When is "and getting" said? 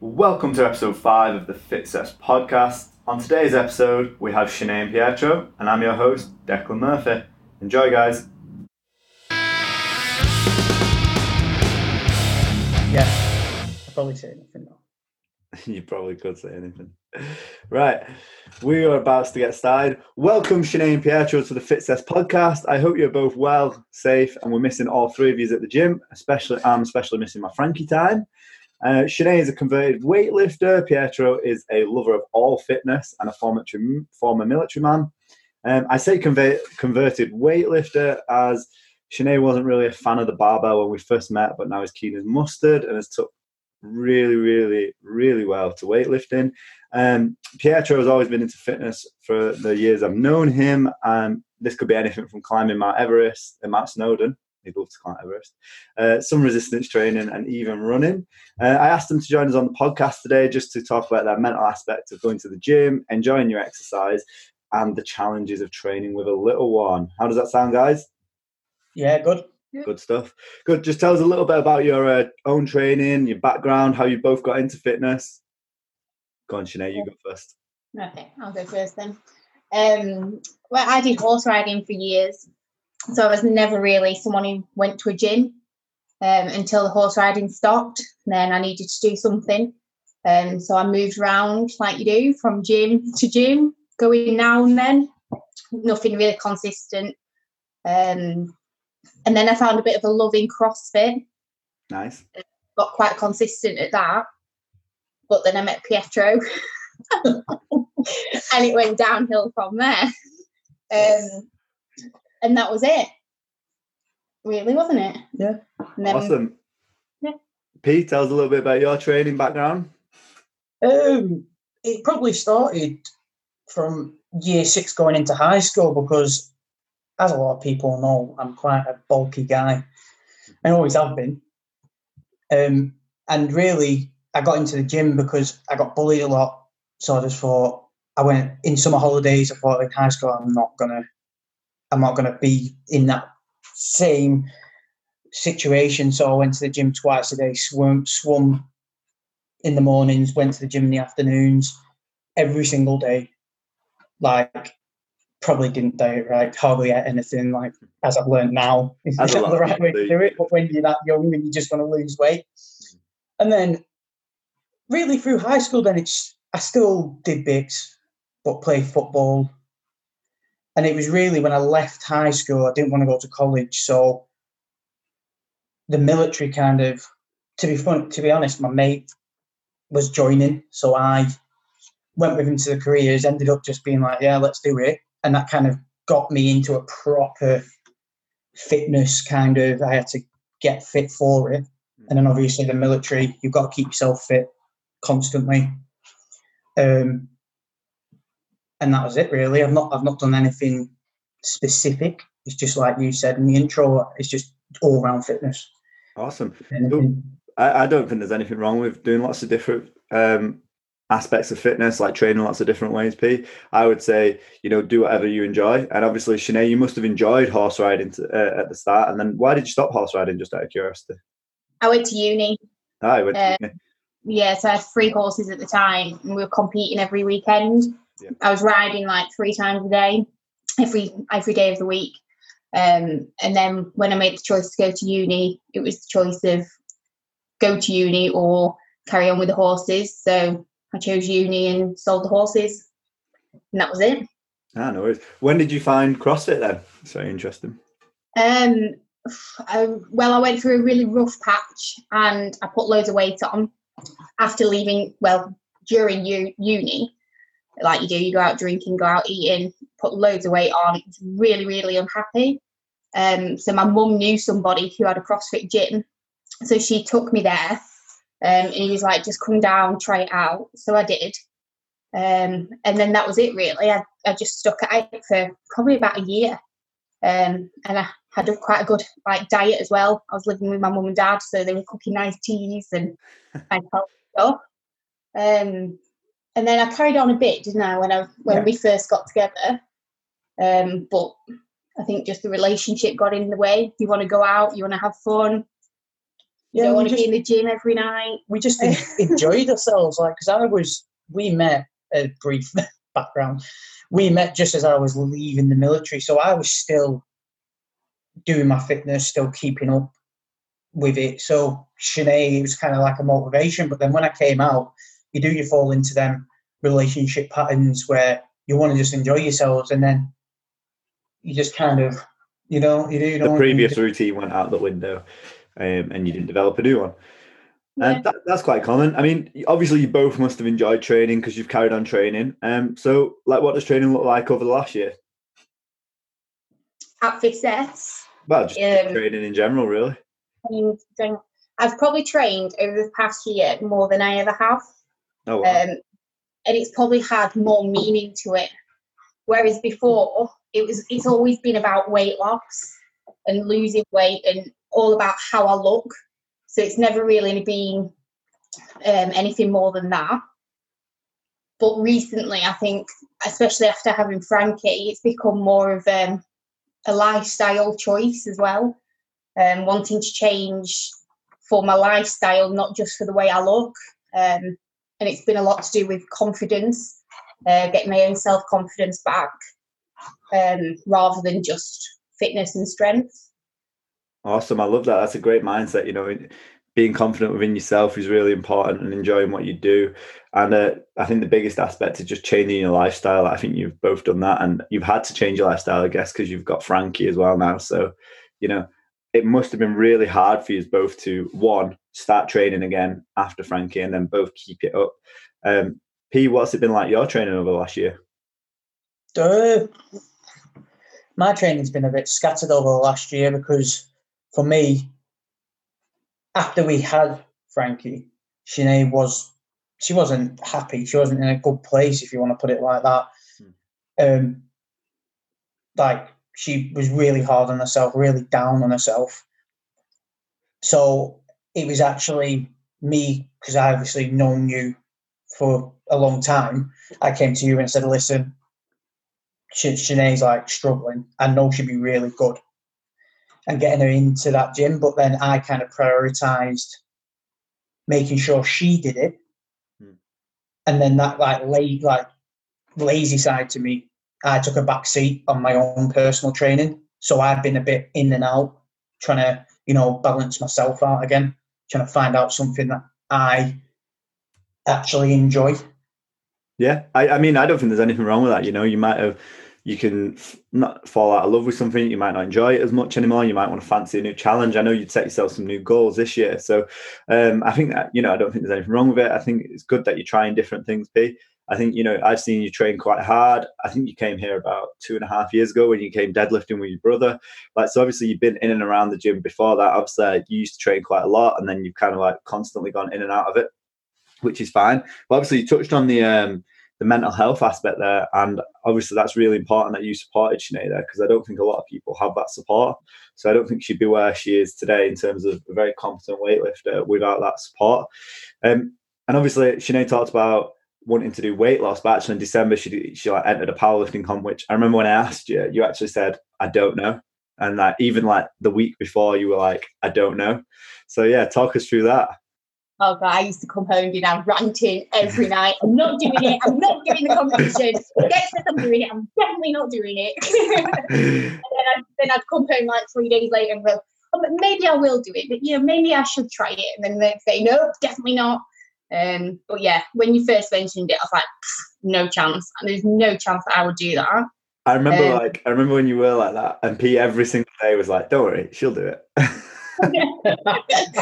443.68-444.00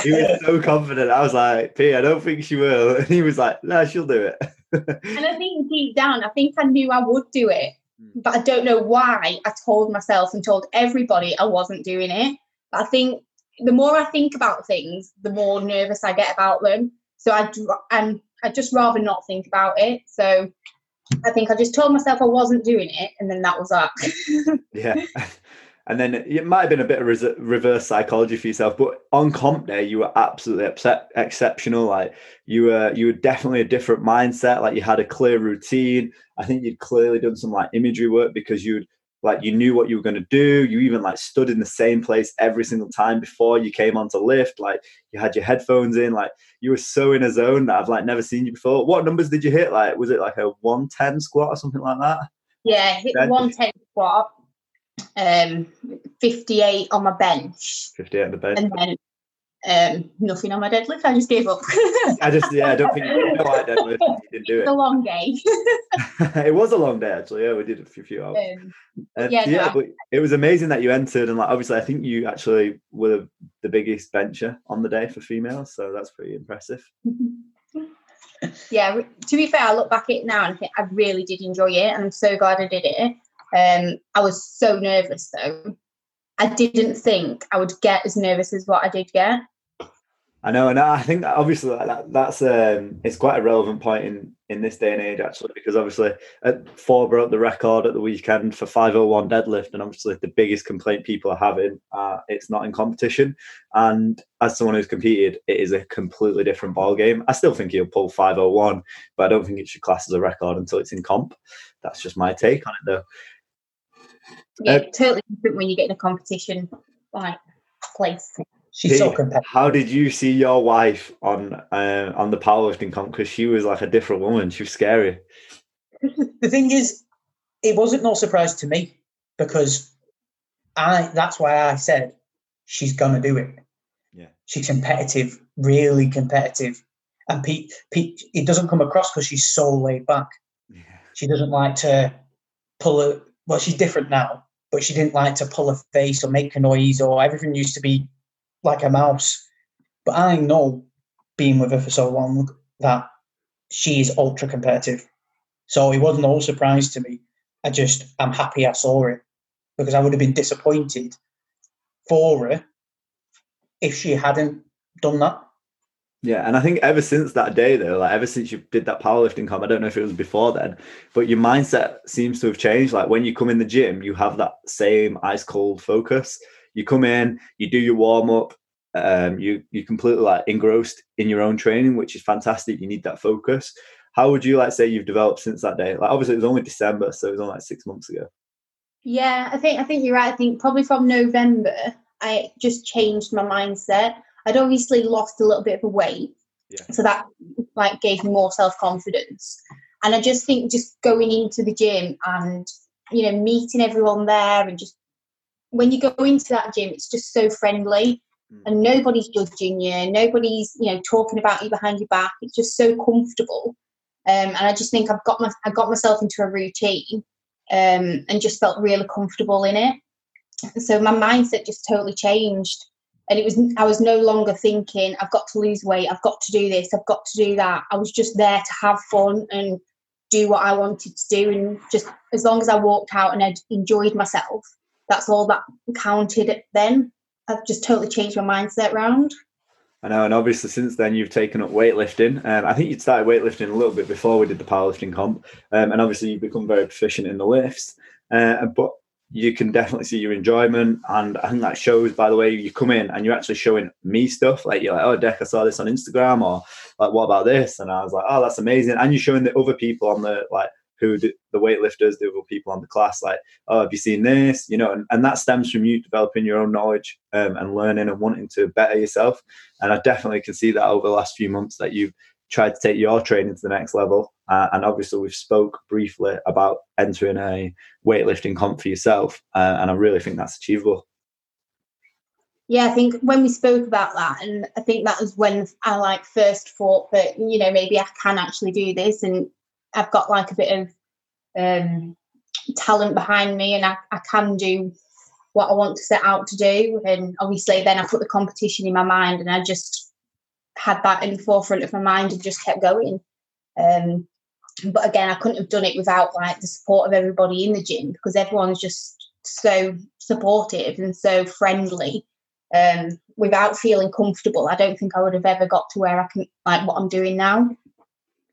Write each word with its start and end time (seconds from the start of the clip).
he 0.04 0.12
was 0.12 0.40
so 0.44 0.60
confident. 0.62 1.10
I 1.10 1.20
was 1.20 1.34
like, 1.34 1.74
"P, 1.74 1.94
I 1.94 2.00
don't 2.00 2.22
think 2.22 2.44
she 2.44 2.56
will," 2.56 2.96
and 2.98 3.06
he 3.06 3.22
was 3.22 3.38
like, 3.38 3.62
"No, 3.64 3.84
she'll 3.84 4.06
do 4.06 4.22
it." 4.22 4.36
And 4.72 5.26
I 5.26 5.36
think 5.36 5.68
deep 5.68 5.96
down, 5.96 6.22
I 6.22 6.28
think 6.30 6.54
I 6.58 6.64
knew 6.64 6.90
I 6.90 7.00
would 7.04 7.24
do 7.32 7.48
it, 7.48 7.72
Hmm. 8.00 8.20
but 8.20 8.36
I 8.36 8.42
don't 8.42 8.64
know 8.64 8.78
why 8.78 9.40
I 9.44 9.52
told 9.64 9.90
myself 9.92 10.34
and 10.34 10.44
told 10.44 10.66
everybody 10.72 11.36
I 11.38 11.44
wasn't 11.44 11.84
doing 11.84 12.10
it. 12.10 12.36
But 12.70 12.82
I 12.82 12.84
think 12.86 13.22
the 13.58 13.72
more 13.72 13.96
I 13.96 14.04
think 14.04 14.34
about 14.34 14.66
things, 14.66 15.12
the 15.22 15.30
more 15.30 15.60
nervous 15.60 16.04
I 16.04 16.12
get 16.12 16.32
about 16.32 16.62
them. 16.62 16.92
So 17.16 17.32
I 17.32 17.50
and 17.90 18.20
I'd 18.44 18.54
just 18.54 18.72
rather 18.72 18.98
not 18.98 19.24
think 19.26 19.46
about 19.46 19.74
it. 19.78 20.02
So 20.06 20.50
I 21.24 21.30
think 21.30 21.50
I 21.50 21.56
just 21.56 21.74
told 21.74 21.92
myself 21.92 22.20
I 22.20 22.26
wasn't 22.26 22.64
doing 22.64 22.90
it, 22.90 23.10
and 23.20 23.30
then 23.30 23.42
that 23.42 23.58
was 23.58 23.68
that. 23.70 23.90
yeah. 24.72 25.04
And 25.88 26.00
then 26.00 26.14
it 26.14 26.44
might 26.44 26.62
have 26.62 26.70
been 26.70 26.80
a 26.80 26.84
bit 26.84 27.00
of 27.00 27.06
reverse 27.38 27.86
psychology 27.86 28.36
for 28.36 28.48
yourself, 28.48 28.76
but 28.76 29.02
on 29.12 29.30
comp 29.30 29.68
day 29.68 29.84
you 29.84 30.00
were 30.00 30.10
absolutely 30.18 30.64
upset, 30.64 31.10
exceptional. 31.14 31.84
Like 31.84 32.12
you 32.44 32.64
were, 32.64 32.92
you 32.94 33.06
were 33.06 33.12
definitely 33.12 33.60
a 33.60 33.68
different 33.68 34.02
mindset. 34.02 34.62
Like 34.62 34.74
you 34.74 34.82
had 34.82 34.98
a 34.98 35.04
clear 35.04 35.38
routine. 35.38 36.12
I 36.38 36.44
think 36.44 36.64
you'd 36.64 36.80
clearly 36.80 37.20
done 37.20 37.36
some 37.36 37.52
like 37.52 37.70
imagery 37.72 38.08
work 38.08 38.34
because 38.34 38.64
you'd 38.64 38.88
like 39.26 39.42
you 39.42 39.54
knew 39.54 39.74
what 39.74 39.90
you 39.90 39.96
were 39.96 40.02
going 40.02 40.14
to 40.14 40.26
do. 40.30 40.64
You 40.64 40.78
even 40.80 41.02
like 41.02 41.18
stood 41.18 41.50
in 41.50 41.58
the 41.58 41.66
same 41.66 42.02
place 42.02 42.32
every 42.38 42.64
single 42.64 42.88
time 42.88 43.20
before 43.20 43.58
you 43.58 43.70
came 43.70 43.96
onto 43.96 44.18
lift. 44.18 44.58
Like 44.58 44.80
you 45.12 45.20
had 45.20 45.34
your 45.34 45.44
headphones 45.44 45.96
in. 45.96 46.12
Like 46.12 46.30
you 46.60 46.70
were 46.70 46.76
so 46.76 47.12
in 47.12 47.22
a 47.22 47.30
zone 47.30 47.66
that 47.66 47.78
I've 47.78 47.88
like 47.88 48.06
never 48.06 48.22
seen 48.22 48.46
you 48.46 48.52
before. 48.52 48.86
What 48.86 49.04
numbers 49.04 49.28
did 49.28 49.44
you 49.44 49.50
hit? 49.50 49.72
Like 49.72 49.98
was 49.98 50.10
it 50.10 50.20
like 50.20 50.38
a 50.38 50.50
one 50.60 50.88
ten 50.88 51.20
squat 51.20 51.48
or 51.48 51.56
something 51.56 51.82
like 51.82 51.98
that? 52.00 52.20
Yeah, 52.64 52.94
hit 52.94 53.14
one 53.28 53.50
ten 53.50 53.72
squat, 53.90 54.30
um, 55.16 55.66
fifty 56.20 56.62
eight 56.62 56.88
on 56.90 57.02
my 57.02 57.12
bench, 57.12 57.90
fifty 57.96 58.18
eight 58.18 58.24
on 58.24 58.30
the 58.30 58.38
bench, 58.38 58.58
and 58.58 58.72
then 58.76 58.96
um, 59.68 60.10
nothing 60.20 60.52
on 60.52 60.60
my 60.60 60.70
deadlift. 60.70 61.04
I 61.04 61.14
just 61.14 61.28
gave 61.28 61.46
up. 61.48 61.60
I 62.20 62.30
just, 62.30 62.52
yeah, 62.52 62.68
I 62.68 62.76
don't 62.76 62.92
think 62.94 63.06
you 63.06 63.34
know 63.34 63.42
like 63.42 63.66
deadlift. 63.66 63.98
You 64.00 64.18
didn't 64.30 64.46
do 64.46 64.58
it. 64.58 64.60
It's 64.60 64.68
a 64.68 64.72
long 64.72 65.02
day. 65.02 65.34
it 66.46 66.54
was 66.54 66.72
a 66.72 66.76
long 66.76 67.00
day 67.00 67.10
actually. 67.10 67.44
Yeah, 67.44 67.54
we 67.54 67.64
did 67.64 67.80
a 67.80 67.84
few, 67.84 68.04
few 68.04 68.24
hours. 68.24 68.36
Um, 68.38 68.72
uh, 69.18 69.28
yeah, 69.30 69.48
yeah, 69.48 69.66
no, 69.66 69.72
but 69.74 69.86
it 70.12 70.20
was 70.20 70.32
amazing 70.32 70.68
that 70.68 70.82
you 70.82 70.90
entered, 70.92 71.28
and 71.28 71.38
like 71.38 71.48
obviously, 71.48 71.76
I 71.76 71.80
think 71.80 72.04
you 72.04 72.26
actually 72.26 72.80
were 72.92 73.26
the 73.62 73.68
biggest 73.68 74.12
bencher 74.12 74.58
on 74.68 74.82
the 74.82 74.88
day 74.88 75.08
for 75.08 75.20
females, 75.20 75.74
so 75.74 75.92
that's 75.92 76.10
pretty 76.10 76.34
impressive. 76.34 76.84
yeah, 78.70 79.00
to 79.26 79.36
be 79.36 79.46
fair, 79.46 79.62
I 79.62 79.74
look 79.74 79.90
back 79.90 80.04
at 80.04 80.16
it 80.16 80.26
now 80.26 80.44
and 80.44 80.54
I 80.54 80.56
think 80.56 80.72
I 80.78 80.82
really 80.92 81.24
did 81.24 81.40
enjoy 81.40 81.70
it, 81.70 81.92
and 81.92 82.04
I'm 82.04 82.10
so 82.10 82.36
glad 82.36 82.60
I 82.60 82.68
did 82.68 82.84
it. 82.84 83.16
Um, 83.56 83.98
I 84.14 84.20
was 84.20 84.44
so 84.44 84.78
nervous 84.78 85.30
though. 85.32 85.76
I 86.38 86.46
didn't 86.54 86.96
think 86.96 87.44
I 87.52 87.58
would 87.58 87.72
get 87.80 88.04
as 88.04 88.16
nervous 88.16 88.52
as 88.52 88.66
what 88.66 88.84
I 88.84 88.88
did 88.88 89.10
get. 89.12 89.40
I 90.42 90.52
know, 90.52 90.68
and 90.68 90.78
I 90.78 91.02
think 91.02 91.22
that 91.22 91.36
obviously 91.36 91.70
that, 91.70 92.12
that's 92.12 92.40
um, 92.40 93.00
it's 93.02 93.16
quite 93.16 93.40
a 93.40 93.42
relevant 93.42 93.80
point 93.80 94.04
in 94.04 94.32
in 94.48 94.62
this 94.62 94.76
day 94.76 94.92
and 94.92 95.02
age 95.02 95.18
actually, 95.18 95.50
because 95.56 95.74
obviously 95.74 96.12
Thor 96.76 97.08
broke 97.08 97.32
the 97.32 97.38
record 97.38 97.84
at 97.84 97.94
the 97.94 98.00
weekend 98.00 98.54
for 98.54 98.64
501 98.64 99.28
deadlift, 99.28 99.72
and 99.72 99.82
obviously 99.82 100.14
the 100.20 100.32
biggest 100.36 100.64
complaint 100.64 101.04
people 101.04 101.32
are 101.32 101.36
having 101.36 101.80
uh, 101.90 102.18
it's 102.28 102.48
not 102.48 102.64
in 102.64 102.70
competition. 102.70 103.34
And 103.74 104.22
as 104.40 104.56
someone 104.56 104.76
who's 104.76 104.86
competed, 104.86 105.40
it 105.48 105.56
is 105.56 105.72
a 105.72 105.84
completely 105.86 106.44
different 106.44 106.76
ball 106.76 106.94
game. 106.94 107.24
I 107.26 107.32
still 107.32 107.54
think 107.54 107.72
he'll 107.72 107.86
pull 107.86 108.08
501, 108.08 108.84
but 109.16 109.24
I 109.24 109.28
don't 109.28 109.44
think 109.44 109.58
it 109.58 109.66
should 109.66 109.82
class 109.82 110.08
as 110.08 110.14
a 110.14 110.20
record 110.20 110.58
until 110.58 110.78
it's 110.78 110.92
in 110.92 111.02
comp. 111.02 111.34
That's 111.82 112.00
just 112.00 112.16
my 112.16 112.32
take 112.32 112.68
on 112.68 112.74
it, 112.74 112.86
though. 112.86 113.02
Yeah, 114.60 114.72
uh, 114.72 114.78
totally 114.92 115.22
different 115.34 115.56
when 115.56 115.68
you 115.68 115.76
get 115.76 115.86
in 115.86 115.90
a 115.90 115.96
competition 115.96 116.68
like 117.12 117.38
place. 117.96 118.32
She's 118.72 118.98
so 118.98 119.10
competitive. 119.10 119.48
How 119.50 119.70
did 119.70 119.88
you 119.88 120.10
see 120.10 120.30
your 120.30 120.62
wife 120.62 121.12
on 121.22 121.54
uh, 121.54 122.12
on 122.14 122.30
the 122.30 122.36
powerlifting 122.36 122.92
comp? 122.92 123.12
Because 123.12 123.28
she 123.28 123.46
was 123.46 123.64
like 123.64 123.80
a 123.80 123.86
different 123.86 124.20
woman. 124.20 124.50
She 124.50 124.62
was 124.62 124.70
scary. 124.70 125.18
the 126.02 126.50
thing 126.50 126.70
is, 126.70 127.02
it 127.62 127.74
wasn't 127.74 128.02
no 128.02 128.12
surprise 128.12 128.54
to 128.56 128.66
me 128.66 128.98
because 129.38 129.90
I. 130.76 131.10
That's 131.14 131.40
why 131.40 131.70
I 131.70 131.76
said 131.76 132.16
she's 132.66 132.92
gonna 132.92 133.20
do 133.20 133.38
it. 133.38 133.54
Yeah, 134.12 134.28
she's 134.44 134.66
competitive, 134.66 135.40
really 135.56 136.10
competitive, 136.10 136.84
and 137.30 137.42
Pete. 137.42 137.72
Pete. 137.90 138.22
It 138.34 138.46
doesn't 138.46 138.68
come 138.68 138.82
across 138.82 139.10
because 139.10 139.26
she's 139.26 139.46
so 139.46 139.74
laid 139.74 140.04
back. 140.04 140.28
Yeah. 140.68 140.82
She 141.14 141.26
doesn't 141.26 141.50
like 141.50 141.76
to 141.76 142.12
pull 142.78 143.00
it. 143.00 143.22
Well, 143.46 143.58
she's 143.58 143.74
different 143.74 144.10
now, 144.10 144.44
but 144.72 144.82
she 144.82 144.94
didn't 144.94 145.14
like 145.14 145.36
to 145.36 145.46
pull 145.46 145.70
a 145.70 145.76
face 145.92 146.24
or 146.24 146.30
make 146.30 146.56
a 146.56 146.60
noise 146.60 147.00
or 147.00 147.22
everything 147.22 147.54
used 147.54 147.74
to 147.74 147.80
be 147.80 148.08
like 148.62 148.82
a 148.82 148.90
mouse. 148.90 149.46
But 150.04 150.16
I 150.18 150.36
know, 150.36 150.84
being 151.36 151.58
with 151.58 151.72
her 151.72 151.80
for 151.80 151.90
so 151.90 152.10
long, 152.10 152.48
that 152.80 153.08
she 153.70 154.00
is 154.00 154.16
ultra 154.18 154.48
competitive. 154.48 155.06
So 155.66 155.92
it 155.92 155.98
wasn't 155.98 156.26
all 156.26 156.40
surprise 156.40 156.90
to 156.92 157.00
me. 157.00 157.20
I 157.64 157.70
just, 157.70 158.06
I'm 158.18 158.32
happy 158.32 158.66
I 158.66 158.72
saw 158.72 159.06
it 159.06 159.20
because 159.76 159.94
I 159.94 160.00
would 160.00 160.12
have 160.12 160.20
been 160.20 160.32
disappointed 160.32 161.16
for 162.08 162.48
her 162.48 162.64
if 163.80 163.96
she 163.96 164.12
hadn't 164.12 164.64
done 165.02 165.18
that. 165.20 165.45
Yeah, 166.22 166.46
and 166.46 166.56
I 166.56 166.60
think 166.60 166.78
ever 166.78 167.02
since 167.02 167.34
that 167.34 167.54
day, 167.54 167.76
though, 167.76 167.98
like 167.98 168.12
ever 168.12 168.26
since 168.26 168.50
you 168.50 168.62
did 168.72 168.86
that 168.86 169.02
powerlifting 169.02 169.46
comp, 169.46 169.62
I 169.62 169.66
don't 169.66 169.80
know 169.80 169.86
if 169.86 169.96
it 169.96 170.02
was 170.02 170.12
before 170.12 170.52
then, 170.52 170.76
but 171.14 171.28
your 171.28 171.38
mindset 171.38 171.98
seems 172.06 172.40
to 172.40 172.48
have 172.48 172.58
changed. 172.58 172.92
Like 172.92 173.08
when 173.08 173.24
you 173.24 173.34
come 173.34 173.50
in 173.50 173.58
the 173.58 173.64
gym, 173.64 174.02
you 174.02 174.14
have 174.14 174.36
that 174.38 174.54
same 174.66 175.18
ice 175.22 175.44
cold 175.44 175.82
focus 175.82 176.38
you 176.76 176.84
come 176.84 177.04
in, 177.04 177.40
you 177.58 177.68
do 177.68 177.78
your 177.78 177.96
warm 177.96 178.30
up, 178.30 178.54
um, 178.94 179.40
you 179.40 179.62
you 179.72 179.84
completely 179.84 180.22
like 180.22 180.44
engrossed 180.46 181.02
in 181.18 181.28
your 181.28 181.40
own 181.40 181.56
training, 181.56 181.96
which 181.96 182.14
is 182.14 182.22
fantastic. 182.22 182.80
You 182.80 182.86
need 182.86 183.02
that 183.04 183.20
focus. 183.20 183.72
How 184.12 184.30
would 184.30 184.44
you 184.44 184.58
like 184.58 184.72
say 184.72 184.86
you've 184.86 185.06
developed 185.06 185.40
since 185.40 185.62
that 185.62 185.78
day? 185.78 185.96
Like 185.96 186.10
obviously 186.10 186.34
it 186.34 186.38
was 186.38 186.44
only 186.44 186.62
December, 186.62 187.12
so 187.12 187.28
it 187.28 187.32
was 187.32 187.40
only 187.40 187.54
like 187.54 187.62
six 187.62 187.86
months 187.86 188.10
ago. 188.10 188.26
Yeah, 189.04 189.48
I 189.50 189.56
think 189.56 189.80
I 189.80 189.84
think 189.84 190.04
you're 190.04 190.14
right. 190.14 190.32
I 190.32 190.36
think 190.36 190.60
probably 190.60 190.84
from 190.84 191.08
November, 191.08 191.74
I 192.20 192.50
just 192.60 192.84
changed 192.84 193.32
my 193.32 193.42
mindset. 193.42 194.16
I'd 194.46 194.56
obviously 194.56 195.02
lost 195.02 195.40
a 195.40 195.44
little 195.44 195.64
bit 195.64 195.82
of 195.82 195.92
weight, 195.92 196.30
yeah. 196.70 196.84
so 196.90 197.02
that 197.02 197.26
like 197.74 198.00
gave 198.00 198.24
me 198.24 198.30
more 198.30 198.52
self 198.52 198.76
confidence. 198.78 199.60
And 200.04 200.14
I 200.14 200.20
just 200.20 200.46
think 200.46 200.70
just 200.70 201.00
going 201.02 201.30
into 201.32 201.62
the 201.62 201.74
gym 201.74 202.16
and 202.24 202.66
you 203.10 203.22
know 203.22 203.38
meeting 203.38 203.80
everyone 203.80 204.26
there 204.26 204.68
and 204.68 204.78
just 204.78 204.96
when 205.70 205.92
you 205.92 206.00
go 206.00 206.14
into 206.24 206.48
that 206.50 206.74
gym, 206.74 206.90
it's 206.90 207.10
just 207.10 207.32
so 207.32 207.50
friendly 207.50 208.22
mm. 208.52 208.62
and 208.66 208.82
nobody's 208.82 209.28
judging 209.28 209.80
you. 209.80 210.10
Nobody's, 210.10 210.76
you 210.80 210.92
know, 210.92 211.00
talking 211.08 211.38
about 211.38 211.62
you 211.62 211.70
behind 211.70 211.98
your 211.98 212.08
back. 212.08 212.32
It's 212.42 212.54
just 212.54 212.76
so 212.76 212.96
comfortable. 213.04 213.74
Um, 214.28 214.48
and 214.48 214.56
I 214.56 214.72
just 214.72 214.90
think 214.90 215.10
I've 215.10 215.24
got 215.24 215.40
my, 215.40 215.50
I 215.64 215.70
got 215.70 215.88
myself 215.88 216.20
into 216.22 216.42
a 216.42 216.50
routine 216.50 217.22
um, 217.70 218.24
and 218.28 218.40
just 218.40 218.58
felt 218.58 218.80
really 218.80 219.06
comfortable 219.12 219.64
in 219.64 219.76
it. 219.76 219.96
So 220.80 221.00
my 221.00 221.12
mindset 221.12 221.66
just 221.66 221.86
totally 221.88 222.14
changed. 222.14 222.84
And 223.28 223.38
it 223.38 223.44
was 223.44 223.58
I 223.76 223.84
was 223.84 224.00
no 224.00 224.18
longer 224.18 224.52
thinking 224.52 225.16
I've 225.20 225.30
got 225.30 225.46
to 225.48 225.58
lose 225.58 225.84
weight, 225.84 226.08
I've 226.10 226.22
got 226.22 226.40
to 226.42 226.52
do 226.52 226.68
this, 226.68 226.94
I've 226.94 227.06
got 227.06 227.24
to 227.26 227.44
do 227.44 227.56
that. 227.56 227.84
I 227.90 227.96
was 227.96 228.12
just 228.12 228.36
there 228.36 228.58
to 228.58 228.74
have 228.80 229.00
fun 229.10 229.46
and 229.50 229.80
do 230.30 230.48
what 230.48 230.64
I 230.64 230.72
wanted 230.72 231.16
to 231.16 231.28
do, 231.30 231.50
and 231.50 231.80
just 231.90 232.06
as 232.32 232.44
long 232.44 232.60
as 232.60 232.68
I 232.68 232.76
walked 232.76 233.14
out 233.14 233.32
and 233.32 233.42
I 233.42 233.54
enjoyed 233.70 234.14
myself, 234.14 234.64
that's 235.08 235.28
all 235.28 235.46
that 235.46 235.62
counted 235.96 236.62
then. 236.72 237.12
I've 237.48 237.64
just 237.66 237.84
totally 237.84 238.08
changed 238.08 238.36
my 238.36 238.42
mindset 238.42 238.92
round. 238.92 239.32
I 240.02 240.08
know, 240.08 240.24
and 240.24 240.34
obviously 240.34 240.70
since 240.70 240.96
then 240.96 241.14
you've 241.14 241.30
taken 241.30 241.62
up 241.62 241.70
weightlifting. 241.70 242.44
Um, 242.44 242.64
I 242.64 242.74
think 242.74 242.90
you'd 242.90 243.02
started 243.02 243.26
weightlifting 243.26 243.70
a 243.70 243.74
little 243.74 243.94
bit 243.94 244.08
before 244.08 244.38
we 244.38 244.46
did 244.46 244.58
the 244.58 244.64
powerlifting 244.64 245.12
comp, 245.12 245.44
um, 245.72 245.92
and 245.92 246.00
obviously 246.00 246.30
you've 246.30 246.40
become 246.40 246.66
very 246.66 246.86
proficient 246.86 247.26
in 247.26 247.38
the 247.38 247.46
lifts. 247.46 247.96
Uh, 248.30 248.66
but 248.66 248.90
you 249.30 249.52
can 249.52 249.72
definitely 249.72 250.04
see 250.04 250.18
your 250.18 250.32
enjoyment, 250.32 251.00
and 251.08 251.36
I 251.38 251.50
think 251.50 251.60
that 251.62 251.76
shows 251.76 252.12
by 252.12 252.30
the 252.30 252.36
way 252.36 252.50
you 252.50 252.70
come 252.70 252.90
in 252.90 253.10
and 253.10 253.24
you're 253.24 253.34
actually 253.34 253.56
showing 253.56 253.90
me 254.04 254.28
stuff. 254.28 254.64
Like 254.64 254.82
you're 254.82 254.94
like, 254.94 255.04
"Oh, 255.04 255.16
Deck, 255.16 255.38
I 255.40 255.44
saw 255.44 255.64
this 255.64 255.80
on 255.80 255.86
Instagram," 255.86 256.42
or 256.42 256.62
like, 256.98 257.12
"What 257.12 257.24
about 257.24 257.44
this?" 257.44 257.78
And 257.80 257.90
I 257.90 258.02
was 258.04 258.12
like, 258.12 258.24
"Oh, 258.28 258.40
that's 258.40 258.58
amazing!" 258.58 258.96
And 258.96 259.12
you're 259.12 259.20
showing 259.20 259.44
the 259.44 259.58
other 259.58 259.74
people 259.74 260.08
on 260.08 260.22
the 260.22 260.44
like 260.50 260.70
who 261.00 261.18
the, 261.18 261.32
weightlifters, 261.54 262.18
the 262.18 262.28
other 262.28 262.44
people 262.48 262.72
on 262.72 262.80
the 262.80 262.86
class, 262.86 263.22
like, 263.22 263.38
oh, 263.68 263.80
have 263.80 263.92
you 263.92 263.98
seen 263.98 264.22
this? 264.22 264.68
You 264.68 264.78
know, 264.78 264.92
and, 264.92 265.06
and 265.10 265.24
that 265.24 265.38
stems 265.38 265.70
from 265.70 265.84
you 265.84 266.02
developing 266.02 266.44
your 266.44 266.58
own 266.58 266.72
knowledge 266.72 267.18
um, 267.32 267.56
and 267.56 267.74
learning 267.74 268.08
and 268.08 268.20
wanting 268.20 268.48
to 268.54 268.68
better 268.68 268.98
yourself. 268.98 269.42
And 269.80 269.92
I 269.92 270.00
definitely 270.00 270.40
can 270.40 270.54
see 270.54 270.70
that 270.72 270.86
over 270.86 271.06
the 271.06 271.14
last 271.14 271.36
few 271.36 271.48
months 271.48 271.76
that 271.78 271.92
you've 271.92 272.12
tried 272.50 272.74
to 272.74 272.80
take 272.82 272.96
your 272.96 273.20
training 273.20 273.54
to 273.54 273.60
the 273.62 273.68
next 273.68 273.94
level. 273.94 274.32
Uh, 274.48 274.68
and 274.72 274.84
obviously, 274.84 275.18
we've 275.18 275.34
spoke 275.34 275.80
briefly 275.88 276.36
about 276.46 276.78
entering 276.98 277.36
a 277.36 277.74
weightlifting 278.06 278.56
comp 278.56 278.80
for 278.80 278.88
yourself, 278.88 279.42
uh, 279.54 279.78
and 279.80 279.90
I 279.90 279.94
really 279.94 280.20
think 280.20 280.36
that's 280.36 280.56
achievable. 280.56 281.06
Yeah, 282.68 282.86
I 282.86 282.90
think 282.90 283.14
when 283.22 283.42
we 283.42 283.48
spoke 283.48 283.86
about 283.86 284.14
that, 284.14 284.42
and 284.42 284.66
I 284.76 284.80
think 284.80 285.06
that 285.06 285.20
was 285.20 285.36
when 285.36 285.66
I 285.82 285.96
like 285.96 286.24
first 286.24 286.70
thought 286.70 287.10
that 287.12 287.38
you 287.38 287.58
know 287.58 287.70
maybe 287.70 287.98
I 287.98 288.06
can 288.22 288.38
actually 288.38 288.72
do 288.72 288.94
this, 288.94 289.22
and 289.22 289.48
I've 289.94 290.10
got 290.10 290.30
like 290.30 290.52
a 290.52 290.56
bit 290.56 290.78
of 290.78 290.94
um, 291.58 292.16
talent 292.76 293.14
behind 293.14 293.56
me 293.56 293.74
and 293.74 293.84
I, 293.84 293.96
I 294.10 294.20
can 294.30 294.56
do 294.56 294.92
what 295.52 295.70
I 295.70 295.74
want 295.74 295.96
to 295.96 296.02
set 296.02 296.22
out 296.24 296.46
to 296.48 296.56
do. 296.56 297.00
And 297.06 297.34
obviously, 297.40 297.82
then 297.82 297.98
I 297.98 298.06
put 298.06 298.20
the 298.20 298.26
competition 298.26 298.86
in 298.86 298.92
my 298.92 299.02
mind 299.02 299.40
and 299.40 299.50
I 299.50 299.62
just 299.62 300.05
had 300.76 301.02
that 301.02 301.22
in 301.22 301.36
the 301.36 301.42
forefront 301.42 301.82
of 301.82 301.92
my 301.92 302.00
mind 302.00 302.32
and 302.32 302.42
just 302.42 302.64
kept 302.64 302.82
going. 302.82 303.20
Um, 303.78 304.26
but 304.84 305.08
again, 305.08 305.30
I 305.30 305.34
couldn't 305.34 305.58
have 305.58 305.68
done 305.68 305.84
it 305.84 305.96
without 305.96 306.34
like 306.34 306.60
the 306.60 306.66
support 306.66 307.08
of 307.08 307.14
everybody 307.14 307.64
in 307.64 307.72
the 307.72 307.82
gym 307.82 308.12
because 308.12 308.36
everyone's 308.36 308.80
just 308.80 309.30
so 309.44 309.96
supportive 310.18 310.98
and 310.98 311.16
so 311.16 311.44
friendly. 311.44 312.24
Um, 312.74 313.18
without 313.36 313.78
feeling 313.78 314.10
comfortable, 314.10 314.68
I 314.68 314.76
don't 314.76 314.98
think 314.98 315.16
I 315.16 315.22
would 315.22 315.34
have 315.34 315.46
ever 315.46 315.66
got 315.66 315.88
to 315.90 315.98
where 315.98 316.20
I 316.20 316.26
can 316.32 316.46
like 316.64 316.86
what 316.86 316.96
I'm 316.96 317.08
doing 317.08 317.36
now. 317.36 317.70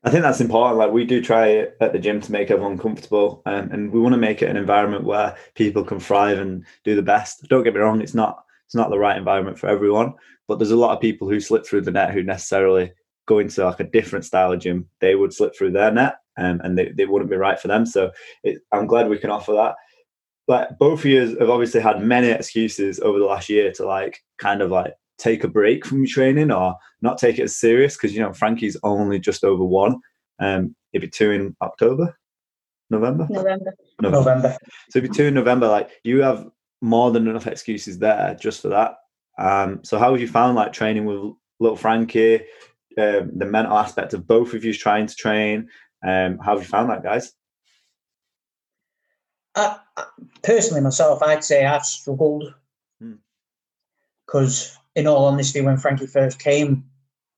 I 0.04 0.10
think 0.10 0.22
that's 0.22 0.40
important. 0.40 0.78
Like 0.78 0.92
we 0.92 1.04
do 1.04 1.22
try 1.22 1.66
at 1.80 1.92
the 1.92 1.98
gym 1.98 2.20
to 2.20 2.32
make 2.32 2.50
everyone 2.50 2.78
comfortable, 2.78 3.42
um, 3.46 3.70
and 3.72 3.90
we 3.90 4.00
want 4.00 4.12
to 4.12 4.18
make 4.20 4.42
it 4.42 4.50
an 4.50 4.56
environment 4.56 5.04
where 5.04 5.36
people 5.54 5.82
can 5.82 5.98
thrive 5.98 6.38
and 6.38 6.64
do 6.84 6.94
the 6.94 7.02
best. 7.02 7.48
Don't 7.48 7.64
get 7.64 7.74
me 7.74 7.80
wrong; 7.80 8.00
it's 8.00 8.14
not 8.14 8.43
it's 8.74 8.76
not 8.80 8.90
the 8.90 8.98
right 8.98 9.16
environment 9.16 9.56
for 9.56 9.68
everyone, 9.68 10.14
but 10.48 10.58
there's 10.58 10.72
a 10.72 10.76
lot 10.76 10.92
of 10.92 11.00
people 11.00 11.28
who 11.28 11.38
slip 11.38 11.64
through 11.64 11.82
the 11.82 11.92
net 11.92 12.12
who 12.12 12.24
necessarily 12.24 12.92
go 13.26 13.38
into 13.38 13.64
like 13.64 13.78
a 13.78 13.84
different 13.84 14.24
style 14.24 14.50
of 14.50 14.58
gym. 14.58 14.88
They 15.00 15.14
would 15.14 15.32
slip 15.32 15.56
through 15.56 15.70
their 15.70 15.92
net, 15.92 16.16
um, 16.36 16.60
and 16.64 16.76
they, 16.76 16.88
they 16.88 17.06
wouldn't 17.06 17.30
be 17.30 17.36
right 17.36 17.58
for 17.58 17.68
them. 17.68 17.86
So 17.86 18.10
it, 18.42 18.62
I'm 18.72 18.88
glad 18.88 19.08
we 19.08 19.18
can 19.18 19.30
offer 19.30 19.52
that. 19.52 19.76
But 20.48 20.76
both 20.76 20.98
of 20.98 21.04
you 21.04 21.36
have 21.38 21.50
obviously 21.50 21.80
had 21.80 22.02
many 22.02 22.30
excuses 22.30 22.98
over 22.98 23.20
the 23.20 23.26
last 23.26 23.48
year 23.48 23.70
to 23.74 23.86
like 23.86 24.18
kind 24.38 24.60
of 24.60 24.72
like 24.72 24.94
take 25.18 25.44
a 25.44 25.48
break 25.48 25.86
from 25.86 25.98
your 25.98 26.08
training 26.08 26.50
or 26.50 26.74
not 27.00 27.18
take 27.18 27.38
it 27.38 27.44
as 27.44 27.54
serious 27.54 27.96
because 27.96 28.12
you 28.12 28.20
know 28.20 28.32
Frankie's 28.32 28.76
only 28.82 29.20
just 29.20 29.44
over 29.44 29.64
one. 29.64 30.00
Um, 30.40 30.74
he'll 30.90 31.00
be 31.00 31.08
two 31.08 31.30
in 31.30 31.54
October, 31.62 32.18
November, 32.90 33.28
November. 33.30 33.72
November. 34.00 34.58
So 34.90 34.98
if 34.98 35.04
you're 35.04 35.14
two 35.14 35.26
in 35.26 35.34
November, 35.34 35.68
like 35.68 35.90
you 36.02 36.22
have 36.22 36.48
more 36.84 37.10
than 37.10 37.26
enough 37.26 37.46
excuses 37.46 37.98
there 37.98 38.36
just 38.38 38.60
for 38.60 38.68
that. 38.68 38.98
Um, 39.38 39.82
so 39.82 39.98
how 39.98 40.12
have 40.12 40.20
you 40.20 40.28
found 40.28 40.54
like 40.54 40.72
training 40.72 41.06
with 41.06 41.32
little 41.58 41.76
Frankie, 41.76 42.44
um, 42.98 43.30
the 43.34 43.46
mental 43.46 43.76
aspect 43.76 44.12
of 44.12 44.26
both 44.26 44.52
of 44.52 44.64
you 44.64 44.74
trying 44.74 45.06
to 45.06 45.14
train? 45.14 45.70
Um, 46.06 46.38
how 46.38 46.52
have 46.52 46.60
you 46.60 46.68
found 46.68 46.90
that, 46.90 47.02
guys? 47.02 47.32
I, 49.54 49.78
I, 49.96 50.04
personally, 50.42 50.82
myself, 50.82 51.22
I'd 51.22 51.42
say 51.42 51.64
I've 51.64 51.86
struggled 51.86 52.54
Hmm. 53.00 53.14
because, 54.26 54.76
in 54.94 55.06
all 55.06 55.24
honesty, 55.24 55.62
when 55.62 55.78
Frankie 55.78 56.06
first 56.06 56.38
came, 56.38 56.84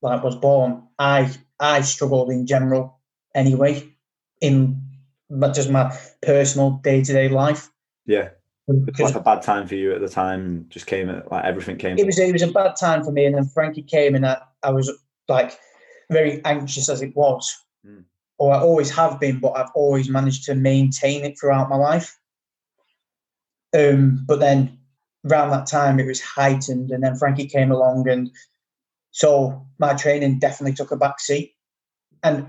like 0.02 0.24
was 0.24 0.36
born, 0.36 0.88
I 0.98 1.32
I 1.60 1.82
struggled 1.82 2.30
in 2.30 2.46
general 2.46 2.98
anyway, 3.34 3.94
in 4.40 4.82
but 5.30 5.54
just 5.54 5.70
my 5.70 5.96
personal 6.20 6.80
day 6.82 7.04
to 7.04 7.12
day 7.12 7.28
life. 7.28 7.70
Yeah, 8.06 8.30
it's 8.68 8.85
Because 8.85 9.12
like 9.14 9.20
a 9.20 9.25
bad 9.25 9.42
time 9.42 9.66
for 9.66 9.75
you 9.75 9.94
at 9.94 10.00
the 10.00 10.08
time. 10.08 10.66
Just 10.68 10.87
came 10.87 11.08
at 11.08 11.30
like 11.30 11.44
everything 11.44 11.76
came. 11.76 11.99
it 11.99 12.06
was 12.06 12.18
it 12.18 12.32
was 12.32 12.42
a 12.42 12.50
bad 12.52 12.76
time 12.76 13.04
for 13.04 13.12
me, 13.12 13.25
and 13.26 13.35
then 13.35 13.44
Frankie 13.46 13.82
came, 13.82 14.14
and 14.14 14.26
I, 14.26 14.38
I 14.62 14.70
was 14.70 14.90
like 15.28 15.58
very 16.11 16.44
anxious 16.44 16.88
as 16.88 17.02
it 17.02 17.14
was, 17.16 17.56
Mm. 17.87 18.04
or 18.38 18.52
I 18.54 18.58
always 18.58 18.90
have 18.90 19.20
been, 19.20 19.38
but 19.38 19.52
I've 19.56 19.70
always 19.75 20.08
managed 20.08 20.44
to 20.44 20.54
maintain 20.54 21.25
it 21.25 21.38
throughout 21.38 21.68
my 21.68 21.76
life. 21.76 22.18
Um, 23.76 24.25
but 24.26 24.40
then 24.40 24.78
around 25.28 25.50
that 25.50 25.66
time, 25.66 26.00
it 26.00 26.06
was 26.06 26.20
heightened, 26.20 26.90
and 26.90 27.02
then 27.04 27.16
Frankie 27.16 27.46
came 27.46 27.70
along, 27.70 28.08
and 28.08 28.30
so 29.12 29.64
my 29.78 29.94
training 29.94 30.38
definitely 30.40 30.75
took 30.75 30.90
a 30.90 30.96
back 30.96 31.20
seat, 31.20 31.54
and 32.25 32.46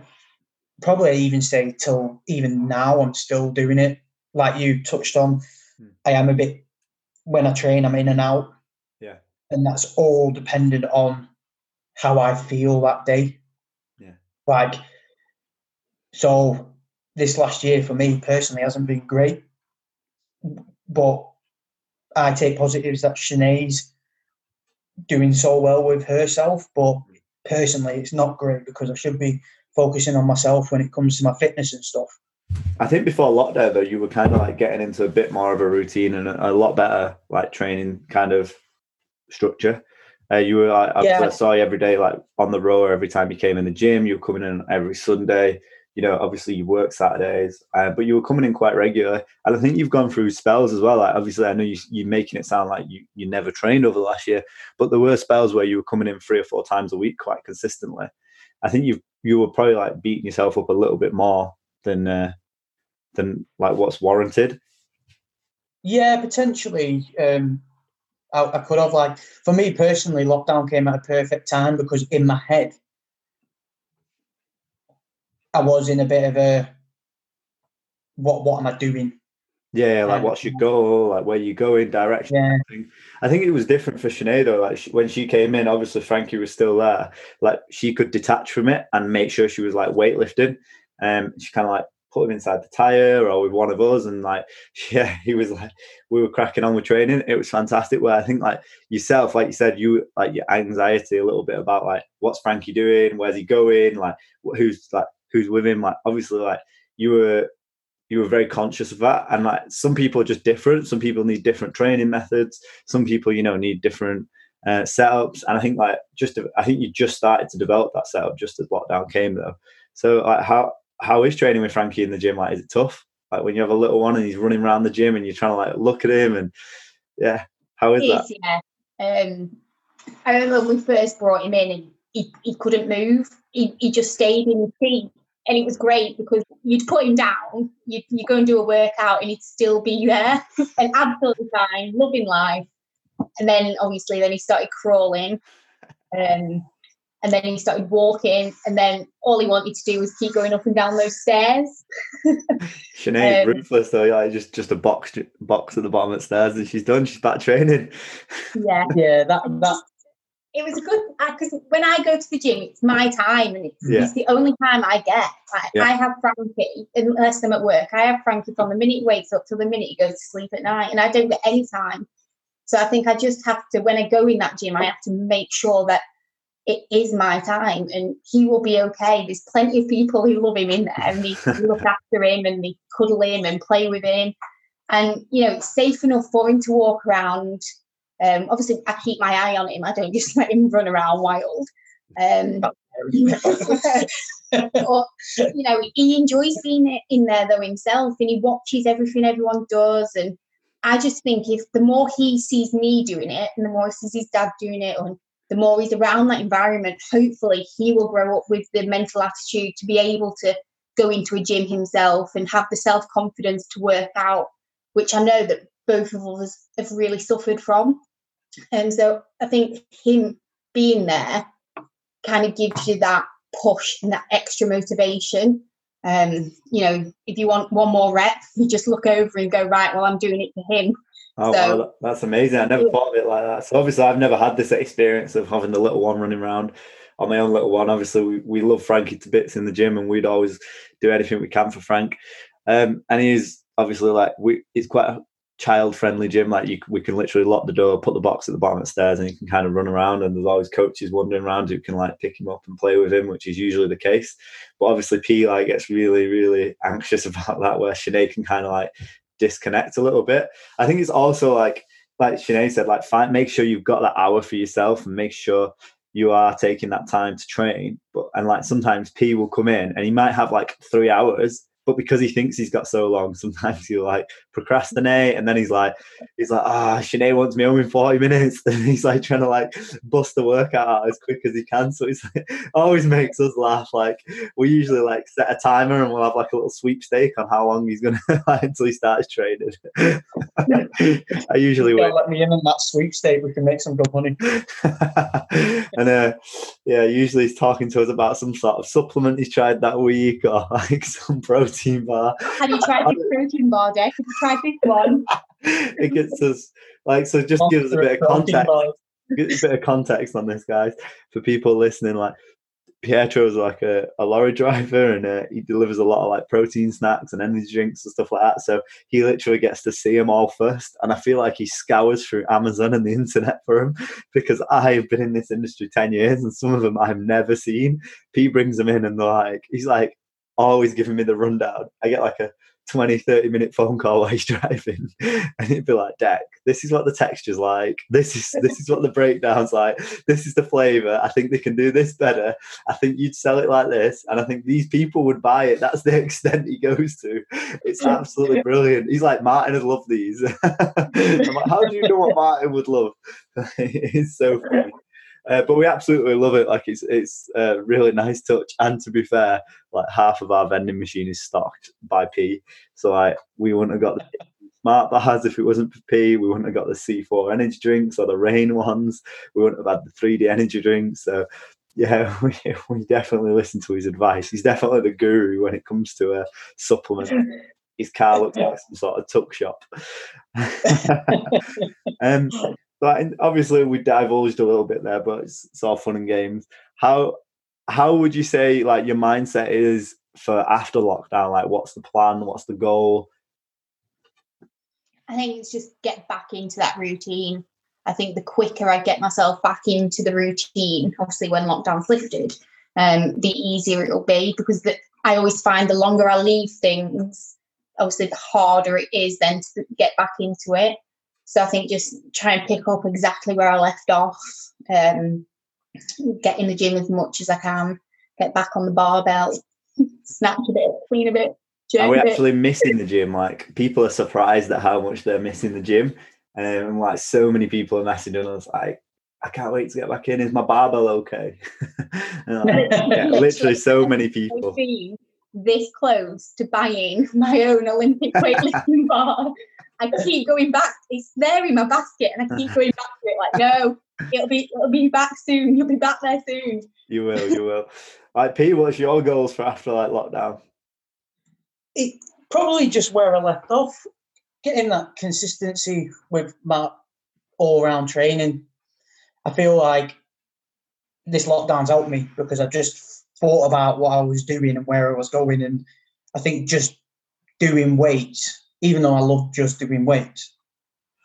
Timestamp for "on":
5.16-5.42, 10.86-11.28, 30.16-30.26, 42.38-42.52, 96.64-96.76, 189.56-189.70, 237.20-237.30, 287.38-287.48, 292.52-292.62, 310.36-310.46, 418.76-418.86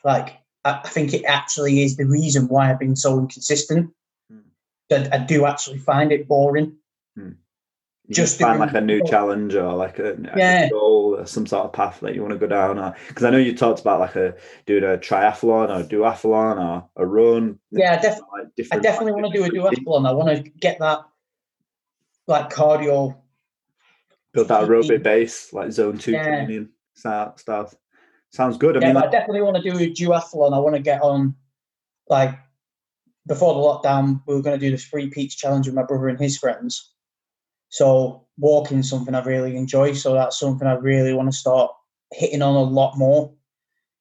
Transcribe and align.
like 0.05 0.38
I, 0.65 0.81
I 0.85 0.88
think 0.88 1.12
it 1.12 1.25
actually 1.25 1.83
is 1.83 1.97
the 1.97 2.07
reason 2.07 2.49
why 2.49 2.71
I've 2.71 2.79
been 2.79 2.97
so 2.97 3.19
inconsistent. 3.19 3.91
Mm. 4.33 4.43
That 4.88 5.12
I 5.12 5.19
do 5.19 5.47
actually 5.47 5.79
find 5.79 6.12
it 6.12 6.29
boring. 6.29 6.77
Mm. 7.19 7.37
just 8.11 8.38
find 8.38 8.59
like 8.59 8.73
a 8.73 8.81
new 8.81 9.05
challenge 9.05 9.55
or 9.55 9.75
like 9.75 9.99
a, 9.99 10.17
yeah. 10.35 10.71
goal 10.71 11.17
or 11.19 11.27
some 11.27 11.47
sort 11.47 11.67
of 11.67 11.73
path 11.75 12.01
that 12.01 12.15
you 12.15 12.23
want 12.23 12.33
to 12.33 12.38
go 12.38 12.47
down 12.47 12.79
or 12.79 12.97
because 13.09 13.23
I 13.23 13.31
know 13.31 13.37
you 13.37 13.55
talked 13.55 13.81
about 13.81 14.01
like 14.01 14.17
a 14.17 14.35
doing 14.67 14.83
a 14.83 14.97
triathlon 14.97 15.69
or 15.69 15.81
a 15.81 15.85
duathlon 15.85 16.59
or 16.59 16.88
a 16.97 17.07
run. 17.07 17.59
Yeah, 17.71 18.01
def- 18.01 18.21
like 18.33 18.69
I 18.73 18.79
definitely 18.79 19.12
want 19.12 19.33
to 19.33 19.38
do 19.38 19.45
a 19.45 19.51
duathlon. 19.51 20.09
I 20.09 20.12
want 20.12 20.45
to 20.45 20.51
get 20.51 20.79
that 20.81 21.01
like 22.27 22.51
cardio. 22.51 23.17
Build 24.33 24.49
that 24.49 24.67
aerobic 24.67 25.03
base, 25.03 25.53
like 25.53 25.71
zone 25.71 25.99
two 25.99 26.12
yeah. 26.12 26.25
training 26.25 26.71
stuff. 27.03 27.75
Sounds 28.31 28.57
good. 28.57 28.77
I 28.77 28.81
yeah, 28.81 28.95
mean, 28.95 28.97
I 28.97 29.11
definitely 29.11 29.43
want 29.43 29.62
to 29.62 29.62
do 29.62 29.77
a 29.77 29.91
duathlon. 29.91 30.55
I 30.55 30.59
want 30.59 30.75
to 30.75 30.83
get 30.83 31.03
on, 31.03 31.35
like, 32.09 32.35
before 33.27 33.55
the 33.55 33.61
lockdown, 33.61 34.23
we 34.27 34.35
were 34.35 34.43
going 34.43 34.59
to 34.59 34.67
do 34.67 34.71
this 34.71 34.85
free 34.85 35.09
Peaks 35.09 35.35
challenge 35.35 35.67
with 35.67 35.75
my 35.75 35.83
brother 35.83 36.09
and 36.09 36.19
his 36.19 36.38
friends. 36.38 36.93
So 37.69 38.27
walking 38.38 38.83
something 38.83 39.15
I 39.15 39.23
really 39.23 39.57
enjoy. 39.57 39.93
So 39.93 40.15
that's 40.15 40.38
something 40.38 40.67
I 40.67 40.75
really 40.75 41.15
want 41.15 41.31
to 41.31 41.37
start 41.37 41.71
hitting 42.12 42.43
on 42.43 42.55
a 42.55 42.62
lot 42.62 42.97
more, 42.99 43.33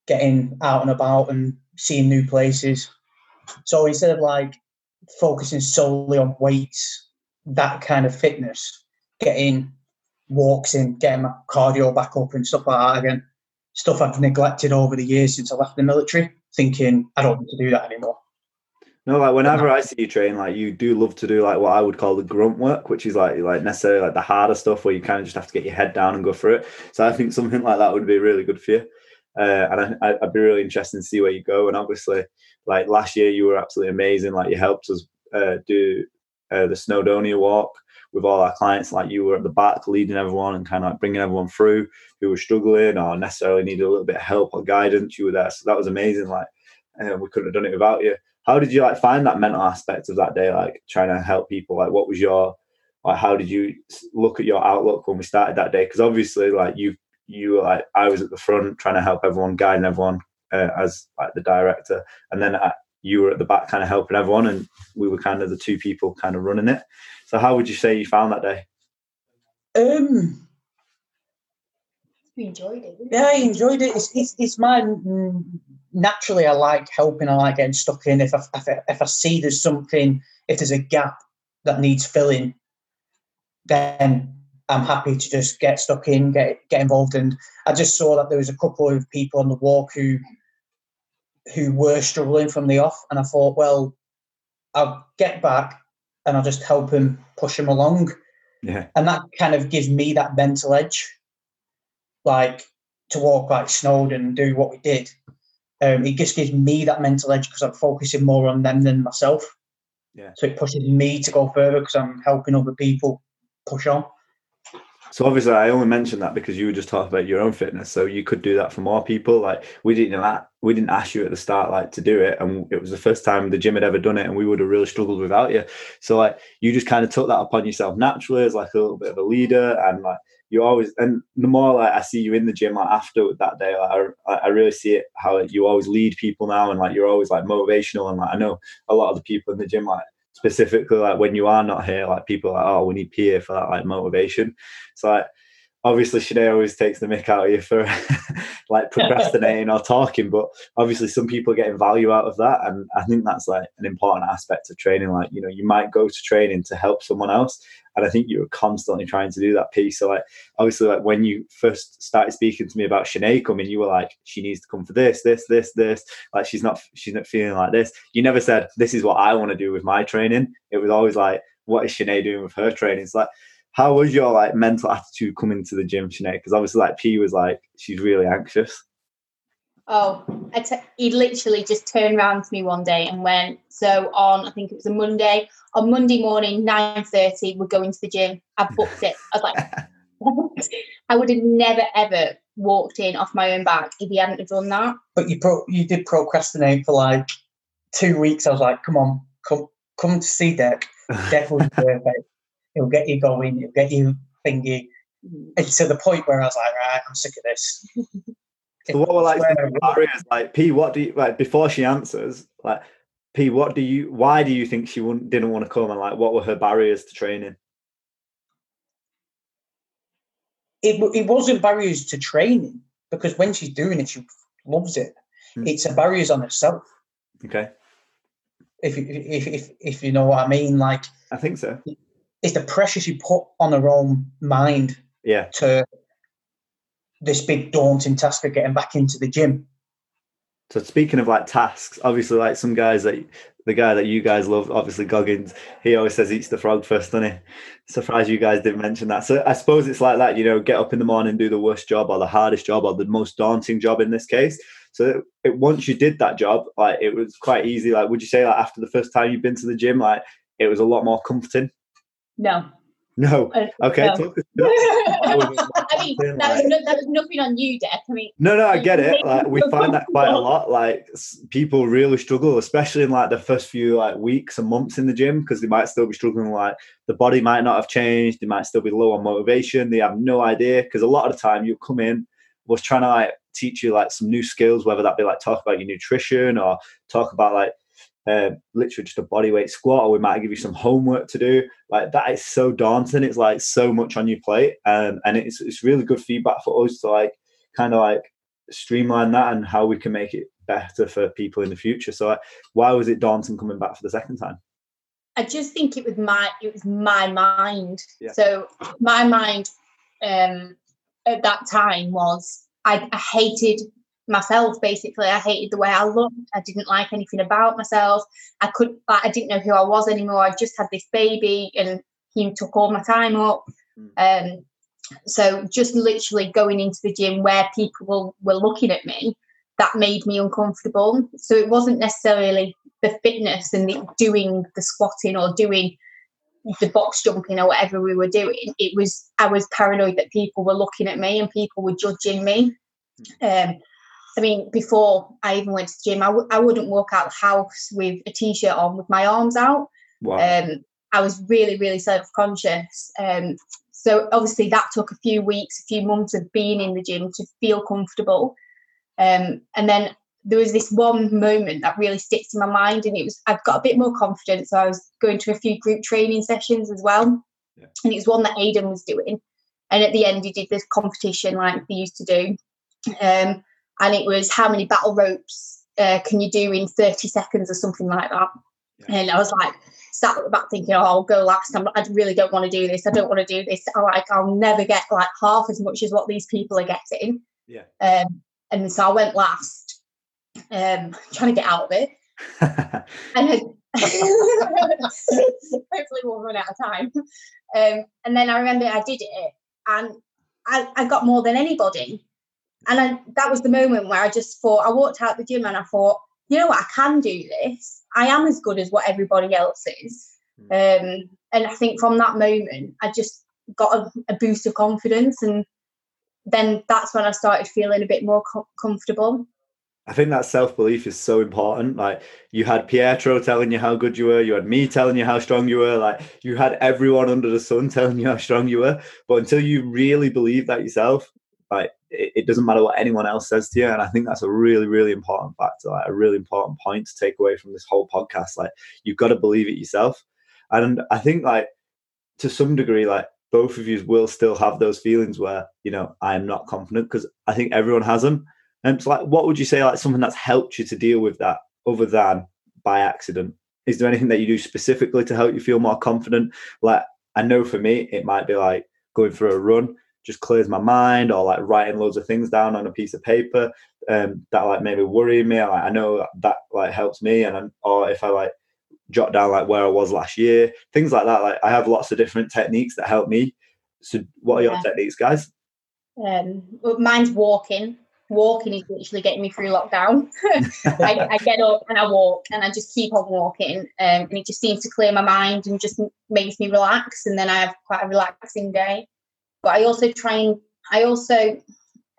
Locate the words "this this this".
164.94-165.74, 165.24-166.04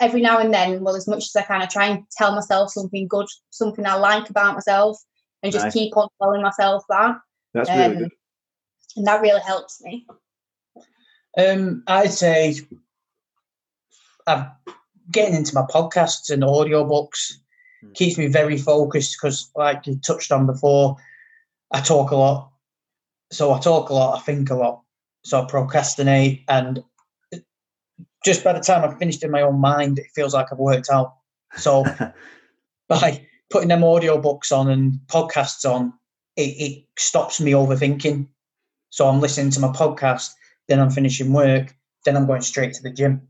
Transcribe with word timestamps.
every 0.01 0.21
now 0.21 0.39
and 0.39 0.53
then, 0.53 0.83
well, 0.83 0.97
as 0.97 1.09
much 1.09 1.25
as 1.25 1.37
I 1.37 1.43
can, 1.43 1.63
I 1.63 1.67
try 1.67 1.87
and 1.87 2.05
tell 2.17 2.35
myself 2.35 2.71
something 2.71 3.09
good, 3.09 3.27
something 3.51 3.87
I 3.87 3.95
like 3.95 4.31
about 4.31 4.55
myself, 4.55 4.99
and 5.43 5.53
just 5.53 5.65
Nice. 5.65 5.73
keep 5.73 5.97
on 5.97 6.09
telling 6.21 6.43
myself 6.43 6.85
that. 6.89 7.17
That's 7.55 7.69
really 7.71 7.85
Um, 7.85 7.99
good. 7.99 8.13
And 8.97 9.07
that 9.07 9.23
really 9.23 9.41
helps 9.41 9.83
me. 9.83 10.07
Um, 11.39 11.83
I'd 11.87 12.13
say 12.13 12.57
I'm 14.27 14.51
getting 15.11 15.35
into 15.35 15.55
my 15.55 15.63
podcasts 15.63 16.31
and 16.31 16.43
audiobooks 16.43 17.33
Hmm. 17.83 17.93
keeps 17.95 18.19
me 18.19 18.29
very 18.29 18.59
focused 18.59 19.17
because, 19.21 19.51
like 19.57 19.87
you 19.87 19.97
touched 19.97 20.31
on 20.31 20.47
before, 20.47 20.97
I 21.73 21.81
talk 21.81 22.13
a 22.13 22.17
lot. 22.17 22.53
So 23.33 23.53
I 23.53 23.59
talk 23.59 23.89
a 23.89 23.95
lot, 23.95 24.19
I 24.19 24.21
think 24.21 24.51
a 24.51 24.55
lot. 24.55 24.83
So 25.25 25.43
I 25.43 25.47
procrastinate, 25.47 26.45
and 26.49 26.85
just 28.25 28.45
by 28.45 28.53
the 28.53 28.61
time 28.61 28.85
I've 28.85 28.99
finished 28.99 29.23
in 29.25 29.31
my 29.31 29.43
own 29.43 29.61
mind, 29.61 29.99
it 29.99 30.07
feels 30.15 30.35
like 30.35 30.47
I've 30.53 30.59
worked 30.59 30.91
out. 30.91 31.15
So 31.57 31.85
by 32.89 33.27
putting 33.51 33.69
them 33.69 33.81
audiobooks 33.81 34.57
on 34.57 34.71
and 34.71 35.01
podcasts 35.07 35.69
on, 35.69 35.93
it, 36.37 36.43
it 36.43 36.85
stops 36.99 37.41
me 37.41 37.53
overthinking. 37.53 38.27
So 38.91 39.09
I'm 39.09 39.21
listening 39.21 39.51
to 39.53 39.61
my 39.61 39.69
podcast, 39.69 40.31
then 40.69 40.79
I'm 40.79 40.91
finishing 40.91 41.33
work, 41.33 41.75
then 42.05 42.17
I'm 42.17 42.27
going 42.27 42.43
straight 42.43 42.75
to 42.75 42.83
the 42.83 42.91
gym. 42.91 43.29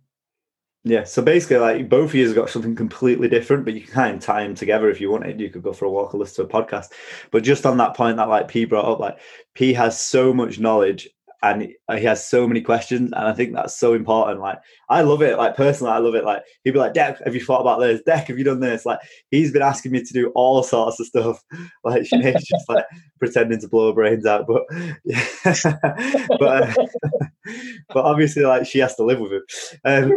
Yeah, 0.85 1.05
so 1.05 1.23
basically, 1.23 1.59
like 1.59 1.89
both 1.89 2.11
of 2.11 2.15
you 2.17 2.27
have 2.27 2.35
got 2.35 2.51
something 2.51 2.75
completely 2.75 3.29
different, 3.29 3.65
but 3.65 3.75
you 3.75 3.83
can 3.83 3.93
kind 3.93 4.17
of 4.17 4.21
tie 4.21 4.43
them 4.43 4.57
together 4.57 4.91
if 4.91 5.01
you 5.01 5.13
wanted. 5.13 5.41
You 5.41 5.49
could 5.49 5.63
go 5.63 5.73
for 5.73 5.85
a 5.85 5.91
walk 5.91 6.13
or 6.13 6.19
listen 6.19 6.45
to 6.45 6.57
a 6.57 6.63
podcast. 6.63 6.87
But 7.31 7.45
just 7.45 7.65
on 7.65 7.77
that 7.77 7.95
point 7.95 8.17
that 8.17 8.29
like 8.29 8.49
P 8.49 8.65
brought 8.65 8.91
up, 8.91 8.99
like 8.99 9.19
P 9.55 9.73
has 9.75 10.01
so 10.01 10.35
much 10.35 10.59
knowledge 10.59 11.09
and 11.43 11.63
he 11.63 12.05
has 12.05 12.25
so 12.25 12.47
many 12.47 12.61
questions, 12.61 13.13
and 13.13 13.27
I 13.27 13.33
think 13.33 13.53
that's 13.53 13.77
so 13.77 13.95
important. 13.95 14.41
Like 14.41 14.59
I 14.89 15.03
love 15.03 15.23
it. 15.23 15.37
Like 15.37 15.57
personally, 15.57 15.93
I 15.93 15.99
love 15.99 16.15
it. 16.15 16.25
Like 16.25 16.45
he'd 16.63 16.71
be 16.71 16.79
like, 16.79 16.95
"Deck, 16.95 17.19
have 17.25 17.35
you 17.35 17.45
thought 17.45 17.61
about 17.61 17.81
this? 17.81 18.01
Deck, 18.03 18.29
have 18.29 18.39
you 18.39 18.45
done 18.45 18.61
this?" 18.61 18.87
Like 18.87 19.01
he's 19.31 19.53
been 19.53 19.63
asking 19.63 19.93
me 19.93 20.05
to 20.05 20.13
do 20.13 20.31
all 20.35 20.63
sorts 20.63 21.01
of 21.01 21.07
stuff. 21.07 21.43
Like 21.85 22.07
Shanae's 22.07 22.45
just 22.45 22.69
like 22.69 22.85
pretending 23.19 23.61
to 23.61 23.69
blow 23.69 23.89
her 23.89 23.93
brains 23.93 24.25
out, 24.25 24.47
but 24.47 24.63
yeah, 25.05 25.25
but 26.39 26.43
uh, 26.43 26.73
but 27.89 28.05
obviously, 28.05 28.45
like 28.45 28.67
she 28.67 28.79
has 28.79 28.95
to 28.97 29.05
live 29.05 29.19
with 29.19 29.33
him. 29.33 29.43
Um, 29.85 30.13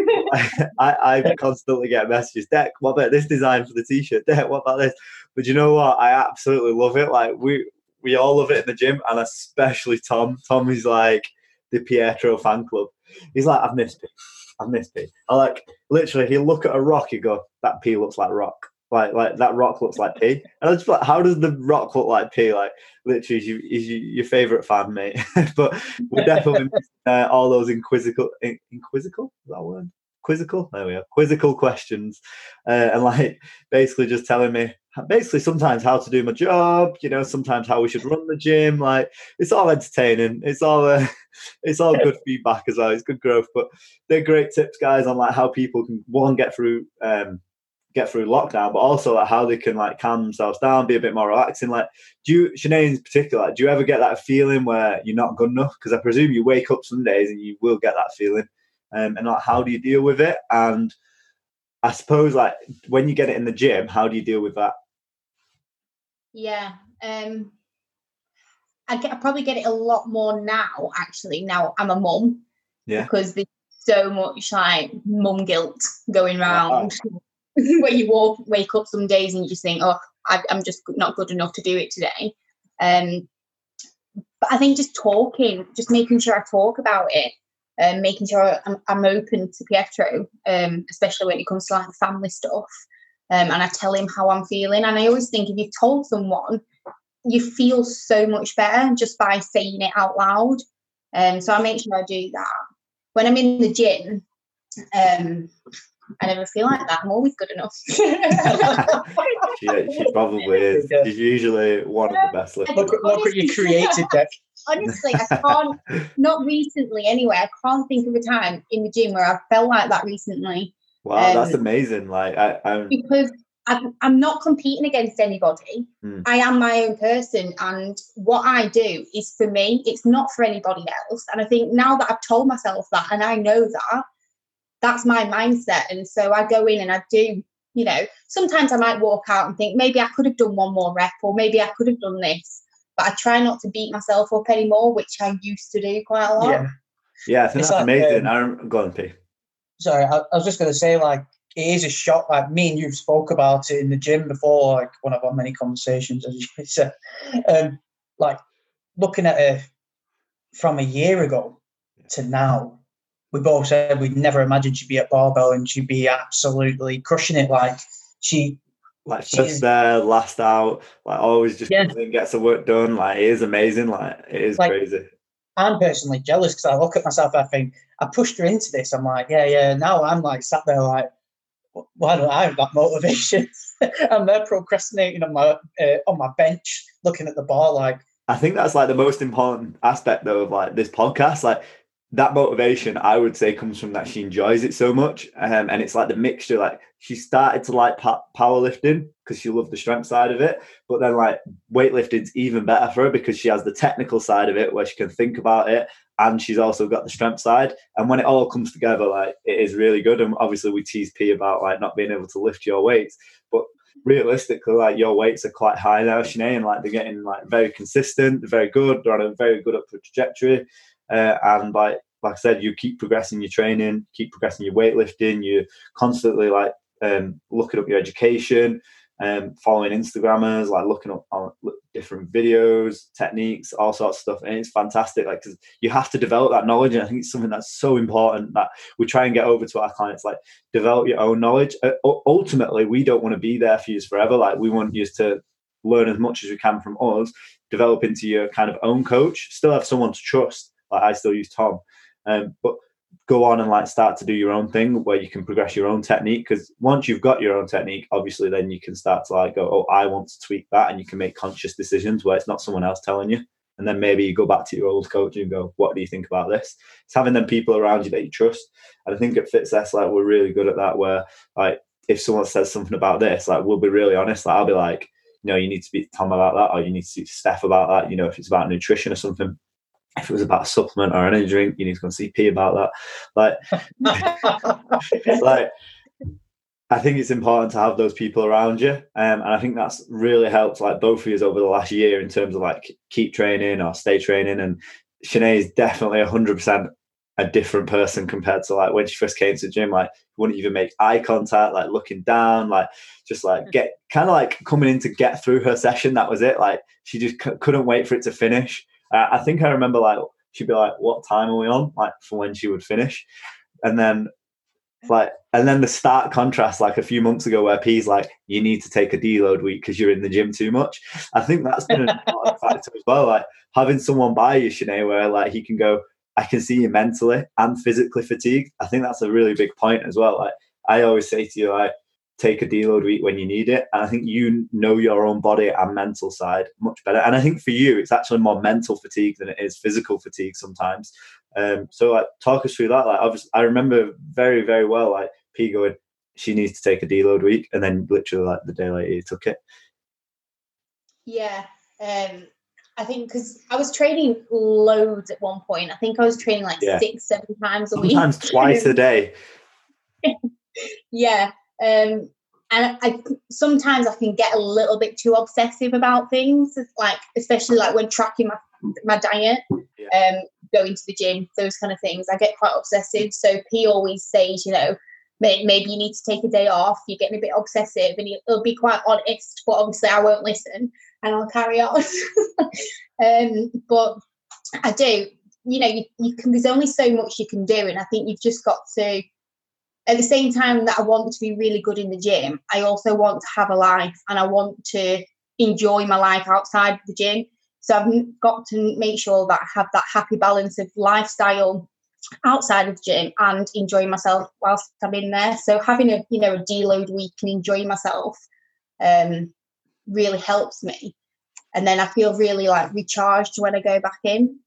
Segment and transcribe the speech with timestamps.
[0.79, 2.45] I, I constantly get messages.
[2.51, 4.27] Deck, what about this design for the t-shirt?
[4.27, 4.93] Deck, what about this?
[5.35, 5.99] But you know what?
[5.99, 7.11] I absolutely love it.
[7.11, 7.65] Like we
[8.06, 10.38] we all love it in the gym, and especially Tom.
[10.47, 11.28] Tom is like
[11.72, 12.88] the Pietro fan club.
[13.34, 14.12] He's like, I've missed it.
[14.60, 15.08] I've missed P.
[15.28, 16.28] I like literally.
[16.28, 17.08] He'll look at a rock.
[17.10, 18.68] He go, that P looks like rock.
[18.91, 20.43] Like like that rock looks like P.
[20.62, 22.53] And I just like, how does the rock look like P?
[22.53, 22.72] Like
[23.06, 25.20] literally, he's, he's your favorite fan, mate.
[25.58, 25.74] but
[26.12, 29.34] we're definitely missing, uh, all those inquisical, in, inquisical.
[29.45, 29.91] Is that a word?
[30.24, 30.70] Quizzical.
[30.72, 31.03] There we are.
[31.12, 32.22] Quizzical questions,
[32.68, 33.41] uh, and like
[33.72, 34.74] basically just telling me
[35.08, 38.38] basically sometimes how to do my job, you know, sometimes how we should run the
[38.38, 38.80] gym.
[38.80, 40.41] Like it's all entertaining.
[40.43, 41.08] It's all uh,
[41.64, 42.91] it's all good feedback as well.
[42.91, 43.68] It's good growth, but
[44.10, 47.41] they're great tips, guys, on like how people can one get through um,
[47.96, 51.00] get through lockdown, but also like how they can like calm themselves down, be a
[51.00, 51.70] bit more relaxing.
[51.70, 51.88] Like,
[52.26, 55.50] do you, Shanae in particular, do you ever get that feeling where you're not good
[55.50, 55.74] enough?
[55.80, 58.48] Because I presume you wake up some days and you will get that feeling.
[58.96, 60.38] Um, and like, how do you deal with it?
[60.52, 60.93] And
[61.84, 62.54] I suppose like
[62.89, 64.74] when you get it in the gym, how do you deal with that?
[66.36, 66.73] Yeah.
[67.01, 67.53] Um,
[68.88, 71.41] I, get, I probably get it a lot more now, actually.
[71.41, 72.41] Now I'm a mum.
[72.86, 73.03] Yeah.
[73.03, 75.81] Because there's so much like mum guilt
[76.11, 76.93] going around.
[77.55, 80.81] where you walk, wake up some days and you just think, oh, I, am just
[80.89, 82.33] not good enough to do it today.
[82.81, 83.29] Um,
[84.41, 87.31] but I think just talking, just making sure I talk about it,
[87.77, 91.75] and um, making sure I'm, I'm, open to Pietro, um, especially when it comes to
[91.75, 92.65] like family stuff.
[93.32, 94.84] Um, and I tell him how I'm feeling.
[94.84, 96.61] And I always think if you've told someone,
[97.26, 100.57] you feel so much better just by saying it out loud.
[101.15, 102.47] Um, so I make sure I do that.
[103.13, 104.21] When I'm in the gym,
[104.93, 105.49] um,
[106.21, 106.99] I never feel like that.
[107.03, 107.76] I'm always good enough.
[107.88, 107.97] she,
[109.65, 110.91] she probably is.
[111.05, 112.76] She's usually one of the best lifters.
[112.76, 114.28] Look, look what you created, Deck.
[114.67, 115.80] Honestly, I can't,
[116.17, 119.69] not recently anyway, I can't think of a time in the gym where I felt
[119.69, 120.74] like that recently.
[121.06, 122.10] Wow, um, that's amazing.
[122.10, 122.89] Like, I, I'm...
[122.89, 123.32] Because
[123.68, 125.86] I'm, I'm not competing against anybody.
[126.03, 126.24] Mm.
[126.26, 127.53] I am my own person.
[127.60, 131.26] And what I do is for me, it's not for anybody else.
[131.32, 134.03] And I think now that I've told myself that and I know that,
[134.82, 135.84] that's my mindset.
[135.89, 137.41] And so I go in and I do,
[137.74, 140.74] you know, sometimes I might walk out and think maybe I could have done one
[140.74, 142.64] more rep or maybe I could have done this.
[142.97, 146.30] But I try not to beat myself up anymore, which I used to do quite
[146.30, 146.49] a lot.
[146.49, 146.68] Yeah,
[147.28, 148.28] yeah I think it's that's like, amazing.
[148.28, 149.14] Um, I'm going, P.
[149.80, 152.30] Sorry, I, I was just going to say, like, it is a shock.
[152.30, 155.34] Like me and you spoke about it in the gym before, like one of our
[155.34, 156.93] many conversations, as you said.
[157.47, 157.80] Um,
[158.19, 158.39] like
[158.97, 159.61] looking at it
[160.53, 161.59] from a year ago
[162.11, 162.80] to now,
[163.32, 167.36] we both said we'd never imagined she'd be at barbell and she'd be absolutely crushing
[167.38, 167.49] it.
[167.49, 167.80] Like
[168.19, 168.59] she,
[169.05, 171.86] like first there, last out, like always just yeah.
[171.86, 172.95] gets the work done.
[172.95, 173.88] Like it is amazing.
[173.88, 175.07] Like it is like, crazy.
[175.58, 177.34] I'm personally jealous because I look at myself.
[177.34, 178.93] I think I pushed her into this.
[178.93, 179.74] I'm like, yeah, yeah.
[179.74, 181.10] Now I'm like sat there like,
[181.95, 183.49] why don't I have that motivation?
[184.12, 187.74] I'm there procrastinating on my uh, on my bench, looking at the bar.
[187.74, 191.43] Like I think that's like the most important aspect though of like this podcast.
[191.43, 191.64] Like
[192.12, 195.28] that motivation i would say comes from that she enjoys it so much.
[195.38, 199.49] Um, and it's like the mixture like she started to like pa- powerlifting because she
[199.49, 201.39] loved the strength side of it but then like
[201.74, 204.95] weightlifting's even better for her because she has the technical side of it where she
[204.95, 205.88] can think about it
[206.20, 207.74] and she's also got the strength side.
[207.97, 210.22] And when it all comes together like it is really good.
[210.22, 213.18] And obviously we tease p about like not being able to lift your weights
[213.51, 213.66] but
[214.03, 217.72] realistically, like your weights are quite high now, Shanae, and like they're getting like very
[217.72, 220.66] consistent, they're very good, they're on a very good upward trajectory.
[221.12, 225.45] Uh, and like like I said, you keep progressing your training, keep progressing your weightlifting.
[225.45, 228.82] You're constantly like um, looking up your education,
[229.22, 231.51] um, following Instagrammers, like looking up on
[231.93, 235.28] different videos, techniques, all sorts of stuff, and it's fantastic.
[235.28, 237.95] Like because you have to develop that knowledge, and I think it's something that's so
[237.95, 240.26] important that we try and get over to our clients.
[240.26, 240.38] Like
[240.74, 241.76] develop your own knowledge.
[241.84, 244.36] Uh, ultimately, we don't want to be there for you forever.
[244.36, 245.41] Like we want you to
[245.84, 247.32] learn as much as you can from us,
[247.70, 251.34] develop into your kind of own coach, still have someone to trust like I still
[251.34, 251.80] use Tom,
[252.26, 252.76] um, but
[253.28, 255.88] go on and like start to do your own thing where you can progress your
[255.88, 256.48] own technique.
[256.48, 259.70] Because once you've got your own technique, obviously then you can start to like go,
[259.72, 262.62] oh, I want to tweak that, and you can make conscious decisions where it's not
[262.62, 263.39] someone else telling you.
[263.78, 266.08] And then maybe you go back to your old coach and go, what do you
[266.08, 266.78] think about this?
[267.04, 268.62] It's having them people around you that you trust.
[269.06, 270.98] And I think at FitSess, like we're really good at that.
[270.98, 271.26] Where
[271.58, 274.46] like if someone says something about this, like we'll be really honest.
[274.46, 275.10] Like I'll be like,
[275.43, 277.26] you know, you need to speak to Tom about that, or you need to speak
[277.26, 278.10] to Steph about that.
[278.10, 279.58] You know, if it's about nutrition or something,
[280.18, 282.32] if it was about a supplement or energy drink, you need to go and see
[282.32, 282.91] P about
[283.36, 283.57] that.
[283.99, 285.72] Like, like
[286.89, 290.05] I think it's important to have those people around you, um, and I think that's
[290.09, 293.34] really helped like both of you over the last year in terms of like keep
[293.34, 294.59] training or stay training.
[294.59, 294.82] And
[295.26, 296.89] Shanae is definitely hundred percent
[297.38, 299.89] a different person compared to like when she first came to the gym.
[299.89, 302.88] Like wouldn't even make eye contact, like looking down, like
[303.28, 306.13] just like get kind of like coming in to get through her session.
[306.13, 306.59] That was it.
[306.59, 308.86] Like she just c- couldn't wait for it to finish.
[309.14, 310.20] Uh, I think I remember like
[310.51, 313.26] she'd be like, "What time are we on?" Like for when she would finish,
[313.84, 314.28] and then
[315.10, 318.62] like and then the stark contrast like a few months ago where P's like, "You
[318.62, 321.01] need to take a deload week because you're in the gym too much."
[321.34, 323.28] I think that's been an important factor as well.
[323.28, 326.01] Like having someone by you, Shanae, where like he can go,
[326.38, 330.03] "I can see you mentally and physically fatigued." I think that's a really big point
[330.06, 330.38] as well.
[330.38, 330.53] Like
[330.89, 331.91] I always say to you, like
[332.38, 333.86] take a deload week when you need it.
[333.93, 337.19] And I think you know your own body and mental side much better.
[337.19, 340.55] And I think for you, it's actually more mental fatigue than it is physical fatigue
[340.57, 341.13] sometimes.
[341.55, 343.07] Um, so like talk us through that.
[343.07, 345.95] Like obviously I remember very, very well like P going,
[346.36, 349.21] she needs to take a deload week and then literally like the day later he
[349.21, 349.57] took it.
[351.25, 351.65] Yeah.
[352.01, 352.47] Um
[352.97, 355.91] I think because I was training loads at one point.
[355.91, 356.99] I think I was training like Yeah.
[356.99, 358.51] six, seven times a Sometimes week.
[358.51, 359.33] twice a day.
[361.11, 361.51] yeah.
[361.84, 362.30] Um,
[362.71, 363.19] and I
[363.51, 367.93] sometimes I can get a little bit too obsessive about things, It's like especially like
[367.95, 368.57] when tracking my
[369.03, 369.59] my diet,
[369.97, 370.07] Yeah.
[370.13, 372.28] um, going to the gym, those kind of things.
[372.32, 373.34] I get quite obsessive.
[373.34, 374.95] So P always says, you know,
[375.39, 376.99] maybe you need to take a day off.
[377.07, 379.61] You're getting a bit obsessive, and it'll be quite honest.
[379.65, 380.91] But obviously, I won't listen,
[381.23, 382.01] and I'll carry on.
[383.23, 384.17] um, but
[384.84, 385.28] I do.
[385.67, 386.51] You know, you, you can.
[386.51, 389.23] There's only so much you can do, and I think you've just got to
[390.08, 392.82] at the same time that I want to be really good in the gym, I
[392.82, 395.24] also want to have a life and I want to
[395.58, 397.45] enjoy my life outside the gym.
[397.80, 401.89] So I've got to make sure that I have that happy balance of lifestyle
[402.43, 405.58] outside of the gym and enjoying myself whilst I'm in there.
[405.58, 408.38] So having a you know a deload week and enjoying myself
[409.03, 409.53] um,
[410.08, 411.16] really helps me.
[411.74, 414.60] And then I feel really like recharged when I go back in.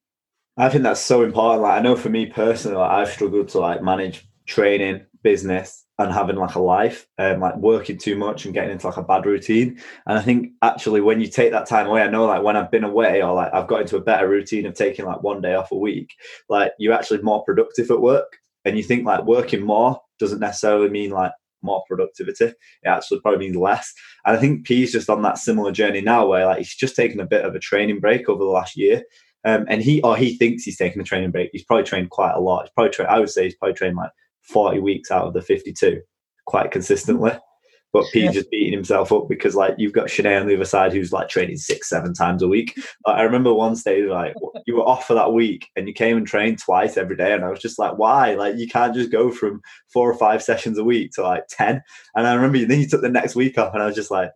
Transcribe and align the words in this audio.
I 0.57 0.68
think 0.68 0.82
that's 0.82 1.01
so 1.01 1.22
important. 1.22 1.62
Like 1.62 1.78
I 1.78 1.82
know 1.82 1.97
for 1.97 2.11
me 2.11 2.26
personally, 2.26 2.76
like, 2.76 2.91
I've 2.91 3.12
struggled 3.12 3.49
to 3.49 3.61
like 3.61 3.82
manage 3.82 4.28
training, 4.47 5.07
business, 5.22 5.84
and 5.98 6.12
having 6.12 6.36
like 6.36 6.54
a 6.54 6.60
life, 6.60 7.06
um, 7.18 7.40
like 7.40 7.56
working 7.56 7.98
too 7.98 8.16
much 8.16 8.44
and 8.44 8.54
getting 8.54 8.70
into 8.70 8.86
like 8.86 8.96
a 8.96 9.02
bad 9.02 9.26
routine. 9.26 9.80
And 10.06 10.16
I 10.16 10.22
think 10.22 10.50
actually 10.62 11.00
when 11.00 11.20
you 11.20 11.26
take 11.26 11.50
that 11.50 11.66
time 11.66 11.88
away, 11.88 12.02
I 12.02 12.08
know 12.08 12.24
like 12.24 12.42
when 12.42 12.56
I've 12.56 12.70
been 12.70 12.84
away 12.84 13.20
or 13.20 13.34
like 13.34 13.52
I've 13.52 13.66
got 13.66 13.80
into 13.80 13.96
a 13.96 14.02
better 14.02 14.28
routine 14.28 14.64
of 14.66 14.74
taking 14.74 15.04
like 15.04 15.22
one 15.22 15.40
day 15.40 15.54
off 15.54 15.72
a 15.72 15.76
week, 15.76 16.14
like 16.48 16.72
you're 16.78 16.92
actually 16.94 17.20
more 17.22 17.42
productive 17.44 17.90
at 17.90 18.00
work. 18.00 18.38
And 18.64 18.76
you 18.76 18.82
think 18.82 19.06
like 19.06 19.24
working 19.24 19.62
more 19.62 20.00
doesn't 20.20 20.40
necessarily 20.40 20.88
mean 20.88 21.10
like 21.10 21.32
more 21.62 21.82
productivity. 21.88 22.44
It 22.44 22.54
actually 22.86 23.20
probably 23.20 23.40
means 23.40 23.56
less. 23.56 23.92
And 24.24 24.36
I 24.36 24.40
think 24.40 24.66
P's 24.66 24.92
just 24.92 25.10
on 25.10 25.22
that 25.22 25.38
similar 25.38 25.72
journey 25.72 26.00
now 26.00 26.26
where 26.26 26.46
like 26.46 26.58
he's 26.58 26.76
just 26.76 26.94
taken 26.94 27.18
a 27.18 27.26
bit 27.26 27.44
of 27.44 27.54
a 27.56 27.60
training 27.60 27.98
break 27.98 28.28
over 28.28 28.44
the 28.44 28.50
last 28.50 28.76
year. 28.76 29.02
Um, 29.44 29.66
and 29.68 29.82
he 29.82 30.00
or 30.02 30.16
he 30.16 30.36
thinks 30.36 30.62
he's 30.62 30.76
taking 30.76 31.00
a 31.00 31.04
training 31.04 31.30
break. 31.32 31.50
He's 31.52 31.64
probably 31.64 31.84
trained 31.84 32.10
quite 32.10 32.34
a 32.34 32.40
lot. 32.40 32.64
He's 32.64 32.72
probably 32.74 33.06
I 33.06 33.18
would 33.18 33.30
say 33.30 33.44
he's 33.44 33.56
probably 33.56 33.74
trained 33.74 33.96
like 33.96 34.10
40 34.49 34.80
weeks 34.80 35.11
out 35.11 35.26
of 35.26 35.34
the 35.34 35.42
52 35.42 36.01
quite 36.46 36.70
consistently. 36.70 37.32
But 37.90 38.05
P's 38.12 38.24
Yeah. 38.24 38.32
just 38.32 38.51
beating 38.51 38.74
himself 38.74 39.12
up 39.12 39.28
because 39.30 39.55
like 39.55 39.74
you've 39.78 39.94
got 39.94 40.09
Shanae 40.09 40.38
on 40.38 40.46
the 40.46 40.55
other 40.55 40.66
side 40.66 40.92
who's 40.92 41.11
like 41.11 41.30
training 41.30 41.57
six, 41.57 41.88
seven 41.88 42.12
times 42.12 42.42
a 42.42 42.49
week. 42.49 42.78
Like, 43.07 43.16
I 43.16 43.22
remember 43.22 43.53
one 43.55 43.76
stage 43.76 44.07
like 44.07 44.34
you 44.66 44.76
were 44.76 44.86
off 44.86 45.07
for 45.07 45.14
that 45.14 45.32
week 45.32 45.68
and 45.74 45.88
you 45.88 45.94
came 45.94 46.18
and 46.18 46.26
trained 46.26 46.59
twice 46.59 46.99
every 46.99 47.16
day. 47.16 47.32
And 47.32 47.44
I 47.46 47.49
was 47.49 47.61
just 47.61 47.78
like, 47.78 47.96
why? 47.96 48.34
Like 48.34 48.57
you 48.59 48.68
can't 48.68 48.94
just 48.94 49.11
go 49.11 49.30
from 49.30 49.62
four 49.90 50.11
or 50.11 50.14
five 50.18 50.42
sessions 50.42 50.76
a 50.76 50.84
week 50.84 51.12
to 51.12 51.22
like 51.22 51.44
10. 51.49 51.80
And 52.14 52.26
I 52.26 52.34
remember 52.34 52.59
then 52.66 52.78
you 52.80 52.86
took 52.86 53.01
the 53.01 53.09
next 53.09 53.34
week 53.34 53.57
off 53.57 53.72
and 53.72 53.82
I 53.82 53.86
was 53.86 53.94
just 53.96 54.11
like, 54.11 54.30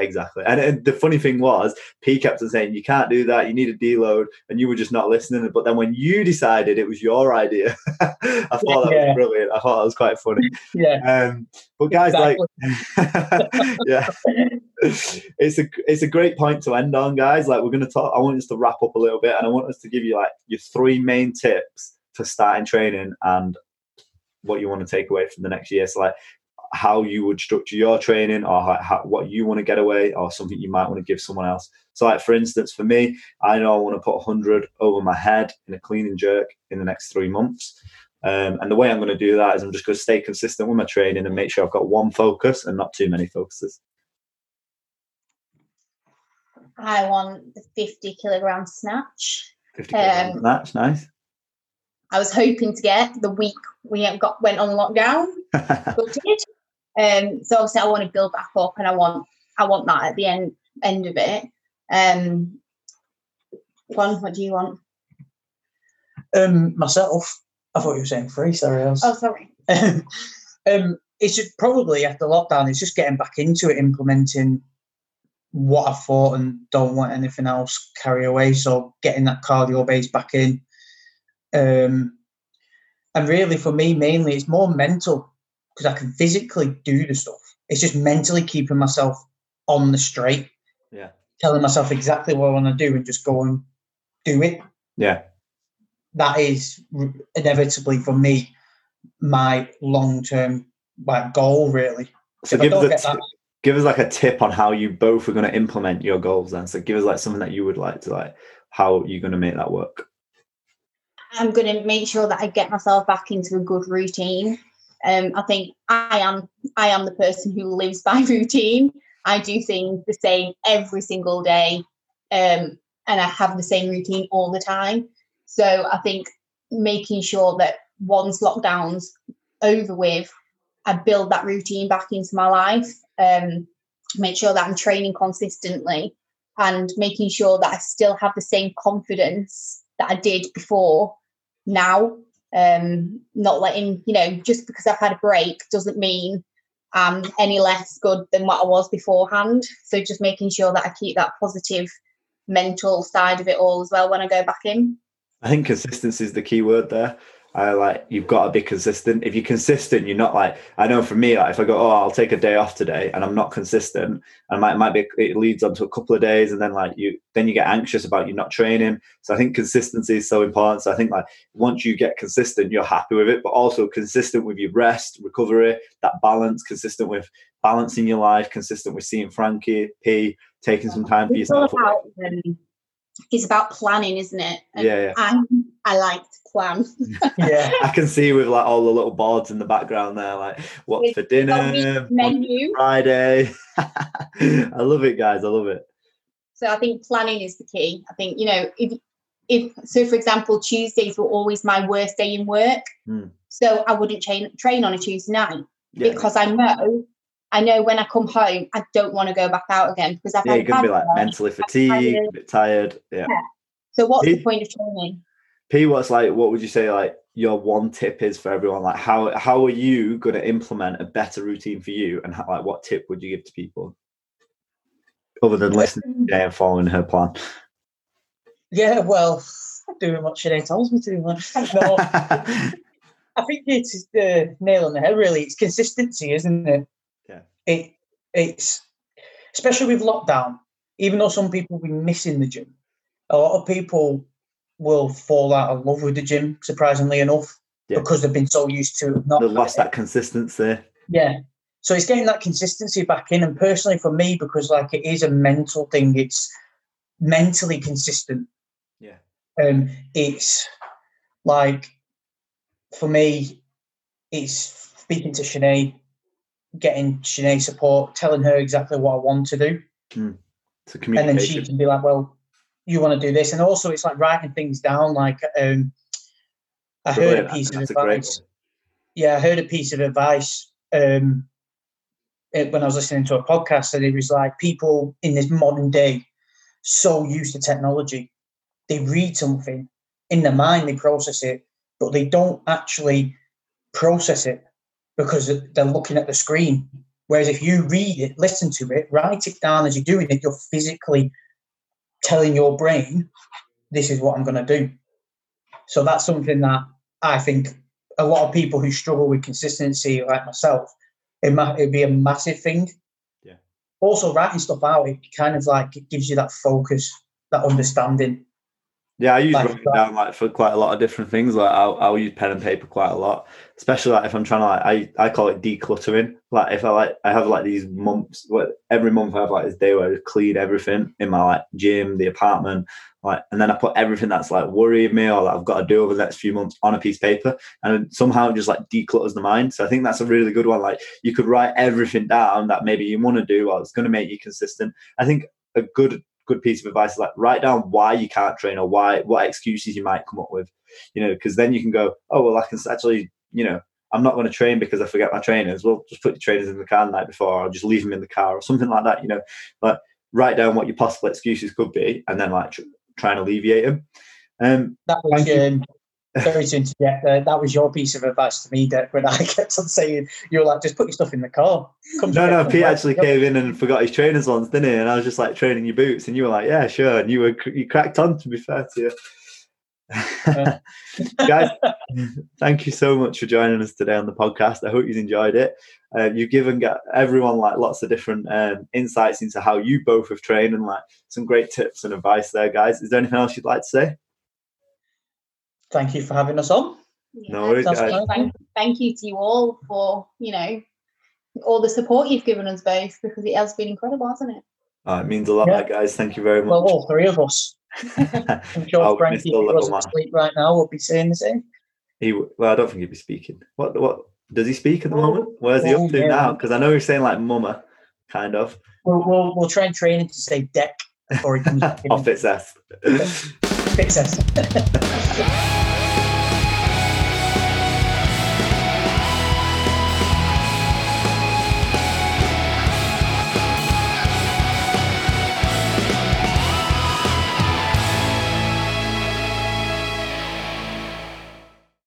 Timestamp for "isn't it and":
184.16-184.86